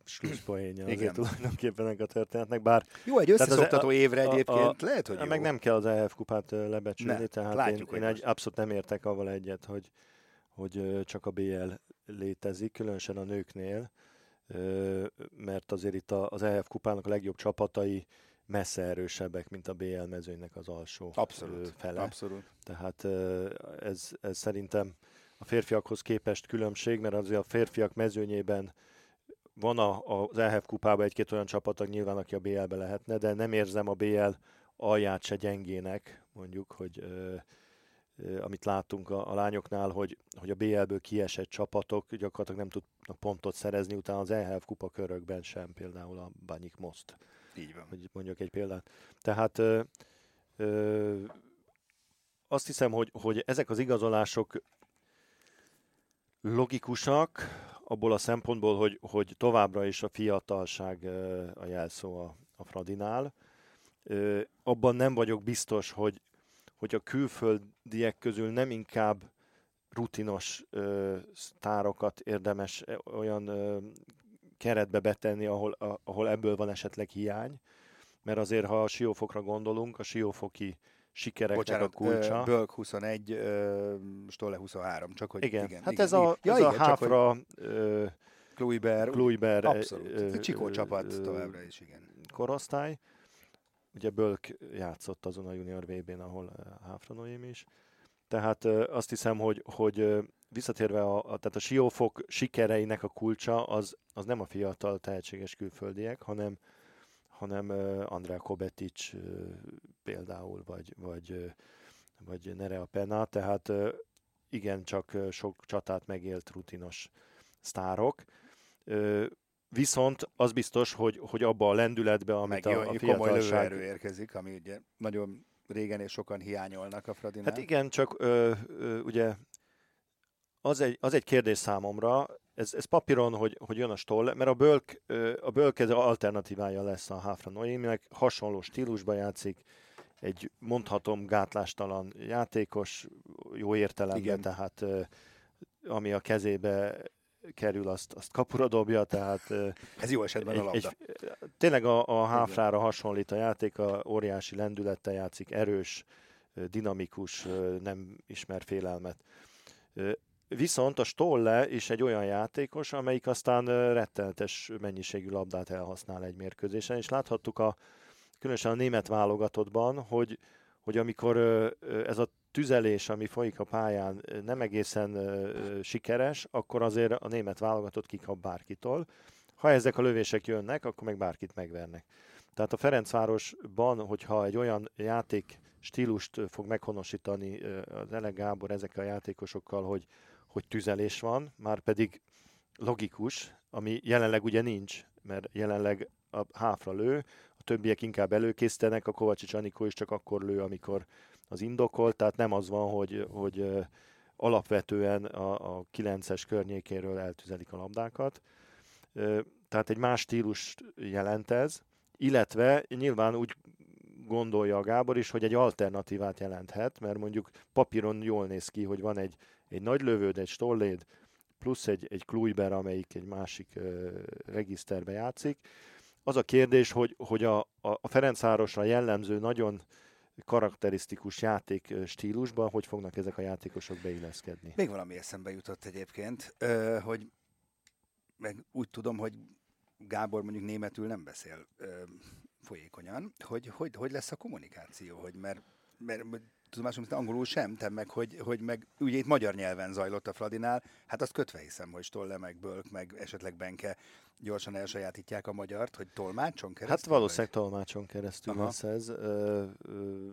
slusszpoénja 0.05 0.87
azért 0.87 1.15
tulajdonképpen 1.15 1.87
ennek 1.87 2.01
a 2.01 2.07
történetnek, 2.07 2.63
bár 2.63 2.87
Jó, 3.05 3.19
egy 3.19 3.31
az- 3.31 3.41
összeszoktató 3.41 3.89
a- 3.89 3.93
évre 3.93 4.23
a- 4.23 4.29
a- 4.29 4.33
egyébként 4.33 4.83
lehet, 4.83 5.07
hogy 5.07 5.19
jó. 5.19 5.25
meg 5.25 5.41
nem 5.41 5.59
kell 5.59 5.75
az 5.75 5.85
EF 5.87 6.15
kupát 6.15 6.51
lebecsülni, 6.51 7.21
Ne, 7.21 7.27
tehát 7.27 7.55
látjuk, 7.55 7.91
én, 7.91 7.97
én 7.97 8.03
egy, 8.03 8.11
most. 8.11 8.25
abszolút 8.25 8.59
nem 8.59 8.71
értek 8.71 9.05
avval 9.05 9.31
egyet, 9.31 9.65
hogy, 9.65 9.91
hogy 10.49 11.01
csak 11.05 11.27
a 11.27 11.31
BL 11.31 11.71
létezik, 12.07 12.73
különösen 12.73 13.17
a 13.17 13.23
nőknél, 13.25 13.91
mert 15.37 15.73
azért 15.73 15.95
itt 15.95 16.11
a- 16.11 16.29
az 16.29 16.43
EF 16.43 16.69
kupának 16.69 17.07
a 17.07 17.09
legjobb 17.09 17.37
csapatai 17.37 18.07
messze 18.53 18.83
erősebbek, 18.83 19.49
mint 19.49 19.69
a 19.69 19.75
BL 19.75 20.03
mezőnynek 20.09 20.57
az 20.57 20.69
alsó 20.69 21.13
Abszolút, 21.15 21.75
fele. 21.77 22.01
abszolút. 22.03 22.51
Tehát 22.63 23.05
ez, 23.81 24.11
ez 24.21 24.39
szerintem 24.39 24.95
a 25.39 25.45
férfiakhoz 25.45 26.01
képest 26.01 26.47
különbség, 26.47 27.01
mert 27.01 27.15
azért 27.15 27.41
a 27.41 27.49
férfiak 27.49 27.95
mezőnyében 27.95 28.73
van 29.55 29.79
a, 29.79 30.01
az 30.07 30.39
EHF 30.39 30.67
kupában 30.67 31.05
egy-két 31.05 31.33
olyan 31.33 31.47
csapat, 31.47 31.87
nyilván, 31.87 32.17
aki 32.17 32.35
a 32.35 32.39
BL-be 32.39 32.77
lehetne, 32.77 33.19
de 33.19 33.35
nem 33.35 33.53
érzem 33.53 33.89
a 33.89 33.95
BL 33.95 34.31
alját 34.77 35.23
se 35.23 35.37
gyengének, 35.37 36.25
mondjuk, 36.33 36.73
hogy 36.73 36.99
ö, 36.99 37.35
ö, 38.17 38.43
amit 38.43 38.65
láttunk 38.65 39.11
a, 39.11 39.31
a 39.31 39.35
lányoknál, 39.35 39.91
hogy, 39.91 40.19
hogy 40.39 40.51
a 40.51 40.55
BL-ből 40.55 41.01
kiesett 41.01 41.49
csapatok 41.49 42.15
gyakorlatilag 42.15 42.61
nem 42.61 42.69
tudnak 42.69 43.19
pontot 43.19 43.55
szerezni, 43.55 43.95
utána 43.95 44.21
az 44.21 44.31
EHF 44.31 44.65
kupa 44.65 44.89
körökben 44.89 45.43
sem, 45.43 45.73
például 45.75 46.19
a 46.19 46.31
Banyik 46.47 46.77
Most 46.77 47.17
Így 47.55 47.75
van. 47.75 47.85
hogy 47.89 48.09
mondjak 48.13 48.41
egy 48.41 48.51
példát. 48.51 48.91
Tehát 49.21 49.59
ö, 49.59 49.81
ö, 50.57 51.25
azt 52.49 52.67
hiszem, 52.67 52.93
hogy, 52.93 53.11
hogy 53.13 53.43
ezek 53.47 53.71
az 53.71 53.79
igazolások 53.79 54.63
logikusak 56.41 57.43
abból 57.85 58.13
a 58.13 58.19
szempontból, 58.19 58.77
hogy, 58.77 58.99
hogy 59.01 59.35
továbbra 59.37 59.85
is 59.85 60.03
a 60.03 60.09
fiatalság 60.09 61.05
a 61.55 61.67
jelszó 61.67 62.21
a, 62.21 62.37
a 62.57 62.65
Fradinál. 62.65 63.35
Ö, 64.03 64.41
abban 64.63 64.97
nem 64.97 65.15
vagyok 65.15 65.43
biztos, 65.43 65.91
hogy, 65.91 66.21
hogy 66.77 66.95
a 66.95 67.01
külföldiek 67.01 68.19
közül 68.19 68.51
nem 68.51 68.71
inkább 68.71 69.31
rutinos 69.91 70.65
ö, 70.71 71.17
sztárokat 71.35 72.21
érdemes 72.21 72.85
olyan 73.05 73.47
ö, 73.47 73.79
keretbe 74.63 75.01
betenni, 75.01 75.47
ahol, 75.47 75.77
ahol 76.05 76.29
ebből 76.29 76.57
van 76.57 76.69
esetleg 76.69 77.09
hiány, 77.11 77.61
mert 78.23 78.39
azért, 78.39 78.67
ha 78.67 78.83
a 78.83 78.87
siófokra 78.87 79.43
gondolunk, 79.43 79.99
a 79.99 80.03
siófoki 80.03 80.79
sikereknek 81.13 81.57
Bocsánat, 81.57 81.95
a 81.95 81.97
kulcsa. 81.97 82.43
Bölk 82.43 82.73
21, 82.73 83.33
ö, 83.33 83.95
Stolle 84.29 84.57
23, 84.57 85.13
csak 85.13 85.31
hogy 85.31 85.45
igen, 85.45 85.65
igen. 85.65 85.83
hát 85.83 85.93
igen, 85.93 86.05
ez 86.05 86.13
a, 86.13 86.37
igen. 86.43 86.57
ez 86.57 86.63
a 86.63 86.65
csak 86.65 86.79
hogy 86.79 86.87
Háfra, 86.87 87.37
ö, 87.57 88.07
Kluiber, 88.55 89.09
Kluiber 89.09 89.65
abszolút. 89.65 90.07
ö, 90.07 90.39
Csikó 90.39 90.71
csapat 90.71 91.23
továbbra 91.23 91.63
is, 91.63 91.81
igen. 91.81 92.01
korosztály. 92.33 92.99
Ugye 93.95 94.11
Bölk 94.11 94.49
játszott 94.73 95.27
azon 95.27 95.47
a 95.47 95.53
junior 95.53 95.85
VB-n, 95.85 96.21
ahol 96.21 96.53
Háfra 96.83 97.15
Noémi 97.15 97.49
is. 97.49 97.65
Tehát 98.33 98.65
azt 98.65 99.09
hiszem, 99.09 99.39
hogy, 99.39 99.63
hogy 99.65 100.17
visszatérve 100.49 101.03
a, 101.03 101.17
a, 101.17 101.23
tehát 101.23 101.57
a 101.57 101.59
siófok 101.59 102.25
sikereinek 102.27 103.03
a 103.03 103.09
kulcsa 103.09 103.65
az, 103.65 103.97
az 104.15 104.25
nem 104.25 104.41
a 104.41 104.47
fiatal 104.47 104.99
tehetséges 104.99 105.55
külföldiek, 105.55 106.23
hanem 106.23 106.59
hanem 107.29 107.71
Andrea 108.07 108.39
Kobetic 108.39 109.13
uh, 109.13 109.21
például, 110.03 110.63
vagy, 110.67 110.95
vagy, 110.97 111.53
vagy 112.25 112.57
Nerea 112.57 112.85
Pena, 112.85 113.25
tehát 113.25 113.73
igen, 114.49 114.85
csak 114.85 115.17
sok 115.31 115.65
csatát 115.67 116.07
megélt 116.07 116.51
rutinos 116.51 117.11
sztárok. 117.61 118.25
Viszont 119.69 120.31
az 120.37 120.53
biztos, 120.53 120.93
hogy, 120.93 121.19
hogy 121.21 121.43
abba 121.43 121.69
a 121.69 121.75
lendületbe, 121.75 122.37
amit 122.37 122.65
Meg 122.65 122.77
a, 122.77 122.91
a 122.91 122.99
komoly 122.99 123.33
lövőerő 123.33 123.83
érkezik, 123.83 124.35
ami 124.35 124.55
ugye 124.55 124.81
nagyon 124.97 125.47
régen 125.67 126.01
és 126.01 126.13
sokan 126.13 126.41
hiányolnak 126.41 127.07
a 127.07 127.15
Fradinál. 127.15 127.51
Hát 127.51 127.59
igen, 127.59 127.89
csak 127.89 128.15
ö, 128.19 128.53
ö, 128.67 129.01
ugye 129.01 129.35
az 130.61 130.81
egy, 130.81 130.97
az 131.01 131.15
egy 131.15 131.25
kérdés 131.25 131.59
számomra, 131.59 132.27
ez, 132.55 132.75
ez 132.75 132.85
papíron, 132.85 133.35
hogy, 133.35 133.59
hogy 133.67 133.77
jön 133.77 133.91
a 133.91 133.97
Stoll, 133.97 134.35
mert 134.35 134.51
a 134.51 134.55
Bölk, 134.55 135.03
a 135.41 135.51
Bölk 135.51 135.79
ez 135.79 135.91
alternatívája 135.91 136.83
lesz 136.83 137.11
a 137.11 137.19
Háfra 137.19 137.51
Noéminek, 137.51 138.03
hasonló 138.11 138.61
stílusban 138.61 139.17
játszik, 139.17 139.63
egy 140.21 140.51
mondhatom 140.59 141.27
gátlástalan 141.27 142.15
játékos, 142.19 143.07
jó 143.55 143.77
értelemben, 143.77 144.23
Igen. 144.23 144.41
tehát 144.41 144.85
ami 145.87 146.13
a 146.13 146.21
kezébe 146.21 147.03
kerül, 147.55 147.89
azt, 147.89 148.13
azt 148.13 148.33
kapura 148.33 148.69
dobja, 148.69 149.05
tehát... 149.05 149.51
Ez 150.01 150.11
jó 150.11 150.23
esetben 150.23 150.55
egy, 150.55 150.61
a 150.61 150.65
labda. 150.65 150.89
Egy, 150.89 150.97
tényleg 151.59 151.85
a, 151.85 152.07
a 152.07 152.25
háfrára 152.25 152.79
hasonlít 152.79 153.31
a 153.31 153.37
játék, 153.37 153.79
a 153.79 154.03
óriási 154.07 154.57
lendülettel 154.57 155.13
játszik, 155.13 155.51
erős, 155.51 156.05
dinamikus, 156.71 157.47
nem 157.83 158.17
ismer 158.27 158.63
félelmet. 158.65 159.17
Viszont 160.49 160.99
a 160.99 161.05
Stolle 161.05 161.71
is 161.71 161.91
egy 161.91 162.03
olyan 162.03 162.25
játékos, 162.25 162.93
amelyik 162.93 163.27
aztán 163.27 163.65
rettenetes 163.93 164.71
mennyiségű 164.81 165.29
labdát 165.29 165.71
elhasznál 165.71 166.25
egy 166.25 166.35
mérkőzésen, 166.35 166.97
és 166.97 167.09
láthattuk 167.09 167.59
a, 167.59 167.77
különösen 168.39 168.73
a 168.73 168.75
német 168.75 169.07
válogatottban, 169.07 170.01
hogy, 170.01 170.39
hogy 170.81 170.99
amikor 170.99 171.37
ez 172.07 172.19
a 172.19 172.29
tüzelés, 172.53 173.09
ami 173.09 173.27
folyik 173.27 173.59
a 173.59 173.65
pályán, 173.65 174.25
nem 174.45 174.61
egészen 174.61 175.19
sikeres, 175.83 176.47
akkor 176.51 176.83
azért 176.83 177.13
a 177.13 177.29
német 177.29 177.59
válogatott 177.59 178.07
kikap 178.07 178.39
bárkitól. 178.39 179.07
Ha 179.55 179.71
ezek 179.71 179.99
a 179.99 180.03
lövések 180.03 180.47
jönnek, 180.47 180.85
akkor 180.85 181.07
meg 181.07 181.17
bárkit 181.17 181.55
megvernek. 181.55 182.05
Tehát 182.55 182.73
a 182.73 182.77
Ferencvárosban, 182.77 184.07
hogyha 184.07 184.45
egy 184.45 184.57
olyan 184.57 184.91
játék 184.97 185.59
stílust 185.81 186.41
fog 186.49 186.67
meghonosítani 186.67 187.61
az 187.85 188.13
Ele 188.13 188.31
Gábor 188.31 188.71
ezekkel 188.71 189.05
a 189.05 189.07
játékosokkal, 189.07 189.85
hogy, 189.85 190.07
hogy 190.47 190.69
tüzelés 190.69 191.21
van, 191.21 191.53
már 191.57 191.81
pedig 191.81 192.21
logikus, 192.77 193.55
ami 193.71 194.01
jelenleg 194.03 194.45
ugye 194.45 194.61
nincs, 194.61 195.05
mert 195.23 195.49
jelenleg 195.53 196.09
a 196.31 196.45
háfra 196.53 196.93
lő, 196.93 197.25
a 197.59 197.63
többiek 197.65 198.03
inkább 198.03 198.33
előkészítenek, 198.33 199.07
a 199.07 199.13
Kovacsics 199.13 199.55
Anikó 199.55 199.85
is 199.85 199.95
csak 199.95 200.11
akkor 200.11 200.43
lő, 200.43 200.61
amikor 200.61 201.07
az 201.53 201.61
indokolt, 201.61 202.17
tehát 202.17 202.37
nem 202.37 202.53
az 202.53 202.69
van, 202.69 202.91
hogy, 202.91 203.27
hogy 203.31 203.65
alapvetően 204.37 205.25
a, 205.25 205.79
a 205.79 205.85
9-es 205.97 206.43
környékéről 206.49 207.19
eltüzelik 207.19 207.73
a 207.73 207.77
labdákat. 207.77 208.41
Tehát 209.69 209.91
egy 209.91 209.97
más 209.97 210.21
stílus 210.21 210.75
jelent 210.97 211.51
ez, 211.51 211.81
illetve 212.17 212.85
nyilván 212.89 213.35
úgy 213.35 213.57
gondolja 214.27 214.77
a 214.77 214.83
Gábor 214.83 215.19
is, 215.19 215.31
hogy 215.31 215.45
egy 215.45 215.55
alternatívát 215.55 216.41
jelenthet, 216.41 217.01
mert 217.01 217.19
mondjuk 217.19 217.51
papíron 217.73 218.23
jól 218.23 218.47
néz 218.47 218.69
ki, 218.69 218.85
hogy 218.85 219.01
van 219.01 219.19
egy, 219.19 219.37
egy 219.69 219.83
nagy 219.83 220.01
lövőd, 220.01 220.39
egy 220.39 220.49
stolléd, 220.49 221.07
plusz 221.59 221.89
egy, 221.89 222.07
egy 222.11 222.25
Kluiber, 222.25 222.73
amelyik 222.73 223.15
egy 223.15 223.25
másik 223.25 223.69
uh, 223.77 224.11
regiszterbe 224.47 225.13
játszik. 225.13 225.59
Az 226.23 226.37
a 226.37 226.43
kérdés, 226.43 226.93
hogy, 226.93 227.15
hogy 227.19 227.45
a, 227.45 227.59
a 227.81 228.09
Ferencvárosra 228.09 228.85
jellemző 228.85 229.39
nagyon 229.39 229.83
karakterisztikus 230.45 231.43
játék 231.43 231.95
stílusban, 232.07 232.71
hogy 232.71 232.87
fognak 232.87 233.17
ezek 233.17 233.39
a 233.39 233.43
játékosok 233.43 233.99
beilleszkedni. 233.99 234.73
Még 234.77 234.89
valami 234.89 235.17
eszembe 235.17 235.51
jutott 235.51 235.85
egyébként, 235.85 236.55
hogy 237.03 237.31
meg 238.37 238.65
úgy 238.73 238.89
tudom, 238.89 239.19
hogy 239.19 239.39
Gábor 240.09 240.43
mondjuk 240.43 240.65
németül 240.65 241.07
nem 241.07 241.25
beszél 241.25 241.67
folyékonyan, 242.63 243.33
hogy, 243.39 243.67
hogy 243.67 243.95
hogy 243.95 244.11
lesz 244.11 244.33
a 244.33 244.37
kommunikáció, 244.37 245.19
hogy 245.19 245.35
mert, 245.35 245.63
mert 245.99 246.25
tudomásom, 246.69 247.05
hogy 247.09 247.19
angolul 247.19 247.45
sem, 247.45 247.77
te 247.77 247.89
meg, 247.89 248.11
hogy, 248.11 248.37
hogy 248.39 248.61
meg 248.61 248.87
ugye 248.99 249.19
itt 249.19 249.27
magyar 249.27 249.55
nyelven 249.55 249.93
zajlott 249.93 250.29
a 250.29 250.33
Fladinál, 250.33 250.83
hát 251.07 251.23
azt 251.23 251.33
kötve 251.33 251.59
hiszem, 251.59 251.93
hogy 251.93 252.05
Stolle, 252.05 252.39
meg 252.39 252.57
Bölk, 252.57 252.91
meg 252.91 253.15
esetleg 253.19 253.55
Benke 253.57 253.97
gyorsan 254.43 254.77
elsajátítják 254.77 255.47
a 255.47 255.53
magyart, 255.53 255.97
hogy 255.97 256.09
tolmácson 256.15 256.73
keresztül? 256.73 256.97
Hát 256.97 257.07
valószínűleg 257.07 257.53
vagy? 257.53 257.63
tolmácson 257.63 258.07
keresztül 258.07 258.53
Aha. 258.53 258.65
lesz 258.65 258.83
ez. 258.83 259.09
Ö, 259.09 259.65
ö, 259.83 260.31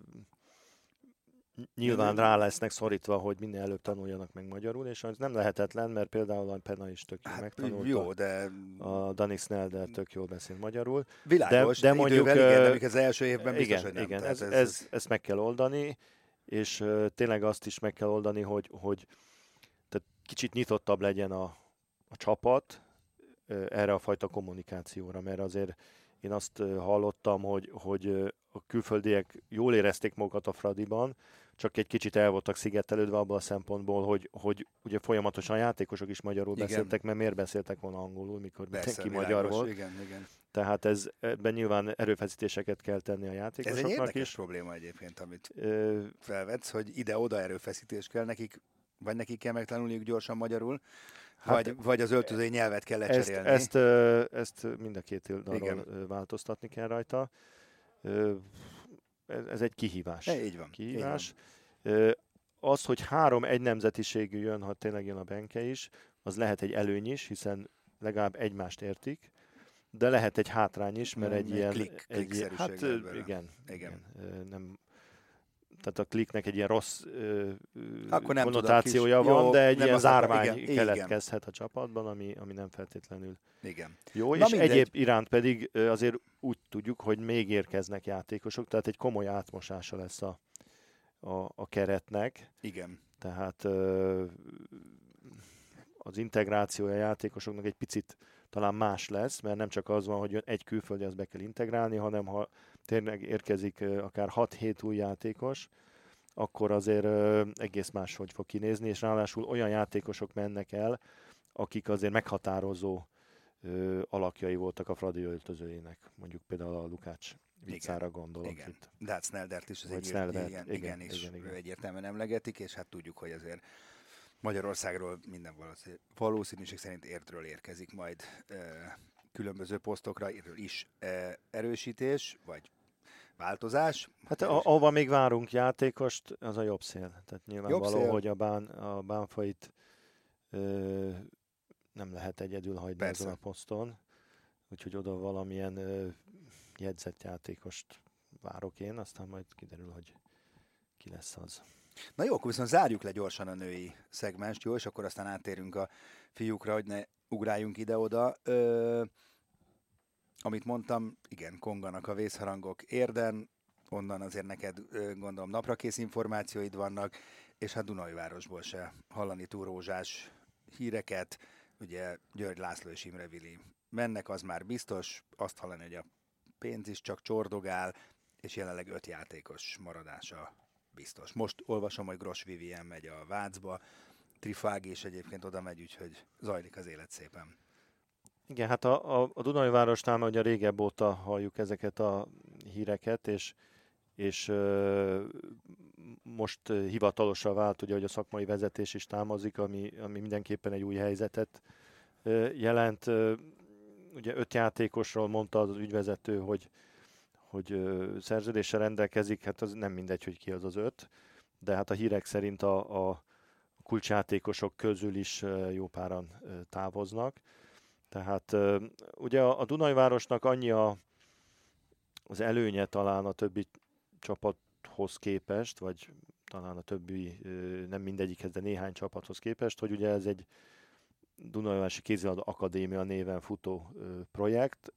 nyilván 1.76 2.16
rá 2.16 2.36
lesznek 2.36 2.72
szorítva, 2.72 3.18
hogy 3.18 3.40
minél 3.40 3.62
előbb 3.62 3.82
tanuljanak 3.82 4.34
meg 4.34 4.48
magyarul, 4.48 4.88
és 4.88 5.04
az 5.04 5.18
nem 5.18 5.34
lehetetlen, 5.34 5.92
mert 5.92 6.10
például 6.10 6.50
a 6.50 6.58
Pena 6.58 6.90
is 6.90 7.06
tök 7.06 7.20
jól 7.24 7.34
hát, 7.34 7.42
megtanulta. 7.44 7.88
Jó, 7.88 8.14
de... 8.14 8.50
A 8.78 9.14
Dani 9.14 9.38
Snelder 9.38 9.88
tök 9.88 10.12
jól 10.12 10.26
beszél 10.26 10.58
magyarul. 10.58 11.04
Világos, 11.24 11.80
de, 11.80 11.88
de 11.88 11.94
mondjuk... 11.94 12.28
igen, 12.28 12.36
de 12.78 12.86
az 12.86 12.96
első 12.96 13.26
évben 13.26 13.56
biztos, 13.56 13.80
igen, 13.80 13.84
hogy 13.84 13.94
nem. 13.94 14.04
Igen, 14.04 14.24
ez, 14.24 14.42
ez, 14.42 14.52
ez, 14.52 14.88
ezt 14.92 15.10
meg 15.10 15.22
kell 15.22 15.38
oldani, 15.38 15.98
és 16.46 16.86
tényleg 17.16 17.44
azt 17.44 17.66
is 17.66 17.80
meg 17.80 17.94
kell 17.94 18.08
oldani, 18.08 18.42
hogy, 18.42 18.70
hogy 18.72 19.06
tehát 19.90 20.08
kicsit 20.24 20.54
nyitottabb 20.54 21.02
legyen 21.02 21.32
a, 21.32 21.44
a 22.08 22.16
csapat 22.16 22.82
erre 23.70 23.94
a 23.94 24.00
fajta 24.00 24.28
kommunikációra, 24.28 25.22
mert 25.22 25.40
azért 25.40 25.76
én 26.20 26.32
azt 26.32 26.58
hallottam, 26.58 27.42
hogy, 27.42 27.70
hogy 27.74 28.34
a 28.52 28.66
külföldiek 28.68 29.44
jól 29.50 29.76
érezték 29.76 30.16
magukat 30.16 30.48
a 30.48 30.54
Fradiban, 30.54 31.16
csak 31.56 31.78
egy 31.78 31.88
kicsit 31.88 32.16
el 32.16 32.30
voltak 32.30 32.56
szigetelődve 32.56 33.18
abban 33.18 33.38
a 33.38 33.40
szempontból, 33.40 34.06
hogy, 34.06 34.30
hogy 34.32 34.68
ugye 34.84 35.00
folyamatosan 35.00 35.58
játékosok 35.58 36.10
is 36.10 36.22
magyarul 36.22 36.56
igen. 36.56 36.68
beszéltek, 36.68 37.02
mert 37.02 37.18
miért 37.18 37.36
beszéltek 37.36 37.80
volna 37.80 37.98
angolul, 37.98 38.40
mikor 38.40 38.68
Persze, 38.68 39.04
mindenki 39.04 39.24
magyar 39.24 39.50
volt. 39.50 39.70
Igen, 39.70 40.02
igen. 40.02 40.28
Tehát 40.52 40.86
ez, 40.86 41.10
ebben 41.20 41.54
nyilván 41.54 41.94
erőfeszítéseket 41.96 42.82
kell 42.82 43.00
tenni 43.00 43.28
a 43.28 43.32
játékosoknak 43.32 43.86
Ez 43.86 43.92
egy 43.92 44.00
érdekes 44.00 44.28
is. 44.28 44.36
probléma 44.36 44.74
egyébként, 44.74 45.20
amit 45.20 45.52
Ö... 45.56 46.02
felvetsz, 46.20 46.70
hogy 46.70 46.98
ide-oda 46.98 47.42
erőfeszítés 47.42 48.08
kell 48.08 48.26
nekik, 48.26 48.62
vagy 48.98 49.16
nekik 49.16 49.40
kell 49.40 49.54
megtanulniuk 49.54 50.04
gyorsan 50.04 50.38
magyarul, 50.38 50.82
Hát, 51.40 51.66
vagy, 51.66 51.76
vagy 51.84 52.02
az 52.02 52.12
öltözői 52.12 52.50
nyelvet 52.50 52.84
kell 52.84 53.00
lecserélni. 53.00 53.48
Ezt, 53.48 53.76
ezt, 53.76 54.34
ezt 54.34 54.78
mind 54.80 54.98
a 54.98 55.02
két 55.02 55.30
oldalról 55.30 56.08
változtatni 56.08 56.68
kell 56.68 56.88
rajta 56.88 57.30
ez 59.50 59.62
egy 59.62 59.76
kihívás. 59.76 60.28
E, 60.28 60.44
így 60.44 60.58
van. 60.58 60.70
Kihívás. 60.70 61.34
Így 61.84 61.94
van. 61.94 62.14
Az, 62.60 62.86
hogy 62.86 63.02
három 63.02 63.44
egy 63.44 63.62
nemzetiségű 63.62 64.40
jön, 64.40 64.62
ha 64.62 64.74
tényleg 64.74 65.06
jön 65.06 65.18
a 65.18 65.24
Benke 65.24 65.62
is, 65.62 65.90
az 66.24 66.38
lehet 66.38 66.62
egy 66.62 66.72
előny 66.72 67.12
is, 67.12 67.28
hiszen 67.28 67.70
legalább 68.00 68.36
egymást 68.36 68.82
értik, 68.82 69.32
de 69.90 70.10
lehet 70.10 70.38
egy 70.38 70.48
hátrány 70.48 71.00
is, 71.00 71.14
mert 71.14 71.34
egy, 71.34 71.52
egy 71.52 71.56
ilyen... 71.56 71.72
Klik, 71.72 72.06
egy 72.08 72.48
hát 72.56 72.82
igen, 72.82 73.10
igen, 73.14 73.50
igen. 73.68 74.02
Nem, 74.50 74.80
tehát 75.82 76.00
a 76.00 76.04
kliknek 76.04 76.46
egy 76.46 76.56
ilyen 76.56 76.68
rossz 76.68 77.04
ö, 77.06 77.50
Akkor 78.10 78.36
nem 78.36 78.44
konnotációja 78.44 79.18
tudom, 79.18 79.34
van, 79.34 79.44
jó, 79.44 79.52
de 79.52 79.66
egy 79.66 79.80
ilyen 79.80 80.00
zárvány 80.00 80.58
igen, 80.58 80.76
keletkezhet 80.76 81.40
igen. 81.42 81.50
a 81.50 81.52
csapatban, 81.52 82.08
ami, 82.08 82.34
ami 82.40 82.54
nem 82.54 82.70
feltétlenül 82.70 83.38
igen. 83.62 83.98
jó. 84.14 84.36
Na 84.36 84.46
és 84.46 84.52
mindegy. 84.52 84.70
egyéb 84.70 84.88
iránt 84.92 85.28
pedig 85.28 85.70
azért 85.74 86.16
úgy 86.40 86.58
tudjuk, 86.70 87.02
hogy 87.02 87.20
még 87.20 87.50
érkeznek 87.50 88.06
játékosok, 88.06 88.68
tehát 88.68 88.88
egy 88.88 88.98
komoly 88.98 89.28
átmosása 89.28 89.96
lesz 89.96 90.22
a, 90.22 90.40
a, 91.20 91.44
a 91.56 91.68
keretnek. 91.70 92.52
Igen. 92.62 93.00
Tehát 93.20 93.64
ö, 93.64 94.26
az 95.98 96.18
integrációja 96.18 96.94
a 96.94 96.98
játékosoknak 96.98 97.66
egy 97.66 97.74
picit 97.74 98.18
talán 98.50 98.76
más 98.76 99.10
lesz, 99.10 99.42
mert 99.42 99.58
nem 99.58 99.70
csak 99.70 99.90
az 99.90 100.06
van, 100.06 100.20
hogy 100.20 100.42
egy 100.46 100.64
külföldi, 100.64 101.04
azt 101.04 101.16
be 101.16 101.26
kell 101.26 101.42
integrálni, 101.42 101.96
hanem 101.96 102.26
ha 102.26 102.50
tényleg 102.90 103.22
érkezik 103.22 103.82
akár 103.82 104.30
6-7 104.36 104.84
új 104.84 104.96
játékos, 104.96 105.70
akkor 106.34 106.72
azért 106.72 107.06
egész 107.60 107.90
máshogy 107.90 108.32
fog 108.32 108.46
kinézni, 108.46 108.88
és 108.88 109.02
ráadásul 109.02 109.44
olyan 109.44 109.70
játékosok 109.70 110.34
mennek 110.34 110.72
el, 110.72 111.00
akik 111.54 111.90
azért 111.90 112.14
meghatározó 112.14 113.08
alakjai 114.10 114.56
voltak 114.56 114.90
a 114.90 114.96
Fradi 114.96 115.22
öltözőjének. 115.22 116.12
Mondjuk 116.16 116.42
például 116.48 116.76
a 116.76 116.86
Lukács 116.86 117.36
vicára 117.64 118.10
gondolok 118.10 118.52
igen. 118.52 118.70
itt. 118.70 118.90
De 118.98 119.12
hát 119.12 119.24
Sneldert 119.24 119.70
is 119.70 119.84
az 119.84 119.92
egy 119.92 120.08
igen, 120.08 120.30
igen, 120.30 120.72
igen, 120.72 121.00
és 121.00 121.22
igen, 121.22 121.36
igen. 121.36 121.54
egyértelműen 121.54 122.06
emlegetik, 122.06 122.60
és 122.60 122.74
hát 122.74 122.88
tudjuk, 122.88 123.18
hogy 123.18 123.32
azért 123.32 123.64
Magyarországról 124.40 125.20
minden 125.28 125.56
valószínűség 126.18 126.78
szerint 126.78 127.06
értről 127.06 127.46
érkezik 127.46 127.94
majd 127.94 128.24
különböző 129.32 129.78
posztokra 129.78 130.30
is 130.56 130.90
erősítés, 131.50 132.38
vagy 132.46 132.72
változás. 133.40 134.10
Hát 134.26 134.42
ahova 134.42 134.90
még 134.90 135.10
várunk 135.10 135.52
játékost, 135.52 136.32
az 136.40 136.58
a 136.58 136.62
jobb 136.62 136.82
szél. 136.82 137.10
Tehát 137.26 137.46
nyilvánvaló, 137.46 138.10
hogy 138.10 138.28
a, 138.28 138.34
bán, 138.34 138.66
a 138.66 139.02
bánfait 139.02 139.74
ö, 140.50 141.10
nem 141.94 142.14
lehet 142.14 142.42
egyedül 142.42 142.76
hagyni 142.76 142.96
Persze. 142.96 143.22
ezen 143.24 143.34
a 143.34 143.38
poszton. 143.42 143.98
Úgyhogy 144.70 144.96
oda 144.96 145.18
valamilyen 145.18 145.78
ö, 145.78 146.08
jegyzett 146.78 147.24
játékost 147.24 148.02
várok 148.42 148.80
én, 148.80 148.98
aztán 148.98 149.28
majd 149.28 149.46
kiderül, 149.56 149.92
hogy 149.92 150.14
ki 150.98 151.10
lesz 151.10 151.38
az. 151.38 151.62
Na 152.16 152.24
jó, 152.24 152.34
akkor 152.34 152.52
viszont 152.52 152.70
zárjuk 152.70 153.04
le 153.04 153.12
gyorsan 153.12 153.48
a 153.48 153.54
női 153.54 153.96
szegmást, 154.10 154.64
jó, 154.64 154.76
és 154.76 154.86
akkor 154.86 155.06
aztán 155.06 155.28
átérünk 155.28 155.76
a 155.76 155.90
fiúkra, 156.34 156.74
hogy 156.74 156.86
ne 156.86 157.04
ugráljunk 157.28 157.78
ide-oda. 157.78 158.38
Ö, 158.44 159.04
amit 160.40 160.66
mondtam, 160.66 161.18
igen, 161.28 161.60
konganak 161.60 162.08
a 162.08 162.14
vészharangok 162.14 162.82
érden, 162.82 163.50
onnan 163.90 164.22
azért 164.22 164.46
neked 164.46 164.78
gondolom 165.18 165.50
naprakész 165.50 165.98
információid 165.98 166.76
vannak, 166.76 167.16
és 167.58 167.74
hát 167.74 167.86
Dunajvárosból 167.86 168.62
se 168.62 168.94
hallani 169.10 169.46
túl 169.46 169.66
rózsás 169.66 170.32
híreket, 170.78 171.40
ugye 171.80 172.18
György 172.34 172.58
László 172.58 172.92
és 172.92 173.06
Imre 173.06 173.28
Vili 173.28 173.60
mennek, 173.90 174.30
az 174.30 174.42
már 174.42 174.66
biztos, 174.66 175.24
azt 175.36 175.58
hallani, 175.58 175.84
hogy 175.84 175.96
a 175.96 176.06
pénz 176.60 176.88
is 176.88 177.02
csak 177.02 177.22
csordogál, 177.22 177.96
és 178.42 178.56
jelenleg 178.56 178.88
öt 178.88 179.08
játékos 179.08 179.78
maradása 179.80 180.54
biztos. 180.92 181.34
Most 181.34 181.64
olvasom, 181.66 182.06
hogy 182.06 182.18
Gros 182.18 182.44
Vivien 182.44 182.86
megy 182.86 183.06
a 183.06 183.26
Vácba, 183.26 183.80
Trifág 184.40 184.86
is 184.86 185.04
egyébként 185.04 185.46
oda 185.46 185.62
megy, 185.62 185.82
úgyhogy 185.82 186.26
zajlik 186.40 186.78
az 186.78 186.86
élet 186.86 187.12
szépen. 187.12 187.56
Igen, 188.50 188.68
hát 188.68 188.86
a, 188.86 189.22
a, 189.22 189.30
a 189.34 189.42
Dunai 189.42 189.70
Városnál 189.70 190.18
már 190.18 190.30
ugye 190.30 190.42
régebb 190.42 190.80
óta 190.80 191.14
halljuk 191.14 191.58
ezeket 191.58 192.00
a 192.00 192.28
híreket, 192.74 193.28
és, 193.28 193.54
és 194.16 194.48
ö, 194.48 195.24
most 196.24 196.68
hivatalosan 196.68 197.54
vált, 197.54 197.82
ugye, 197.82 197.94
hogy 197.94 198.04
a 198.04 198.08
szakmai 198.08 198.46
vezetés 198.46 198.94
is 198.94 199.06
támozik, 199.06 199.58
ami, 199.58 199.92
ami 200.02 200.20
mindenképpen 200.20 200.72
egy 200.72 200.84
új 200.84 200.96
helyzetet 200.96 201.62
ö, 202.24 202.50
jelent. 202.54 203.08
Ö, 203.08 203.34
ugye 204.14 204.36
öt 204.36 204.54
játékosról 204.54 205.28
mondta 205.28 205.60
az 205.60 205.78
ügyvezető, 205.78 206.40
hogy, 206.40 206.70
hogy 207.34 207.72
ö, 207.72 208.16
szerződéssel 208.20 208.80
rendelkezik, 208.80 209.44
hát 209.44 209.62
az 209.62 209.74
nem 209.74 209.92
mindegy, 209.92 210.24
hogy 210.24 210.38
ki 210.38 210.52
az 210.52 210.64
az 210.64 210.76
öt, 210.76 211.10
de 211.60 211.76
hát 211.76 211.90
a 211.90 211.94
hírek 211.94 212.26
szerint 212.26 212.64
a, 212.64 213.10
a 213.10 213.24
kulcsjátékosok 213.84 214.76
közül 214.76 215.16
is 215.16 215.46
jó 215.74 215.88
páran 215.88 216.28
távoznak. 216.70 217.42
Tehát 218.10 218.56
ugye 219.18 219.42
a 219.42 219.66
Dunai 219.66 219.94
Városnak 219.94 220.46
annyi 220.46 220.72
a, 220.72 220.98
az 222.24 222.40
előnye 222.40 222.86
talán 222.86 223.26
a 223.26 223.32
többi 223.32 223.68
csapathoz 224.20 225.18
képest, 225.18 225.80
vagy 225.80 226.14
talán 226.46 226.78
a 226.78 226.82
többi, 226.82 227.40
nem 227.90 228.02
mindegyikhez, 228.02 228.52
de 228.52 228.60
néhány 228.60 228.94
csapathoz 228.94 229.40
képest, 229.40 229.80
hogy 229.80 229.92
ugye 229.92 230.10
ez 230.10 230.26
egy 230.26 230.46
Dunajvárosi 231.36 232.02
Kézilabda 232.02 232.42
Akadémia 232.42 233.04
néven 233.04 233.42
futó 233.42 233.92
projekt, 234.32 234.94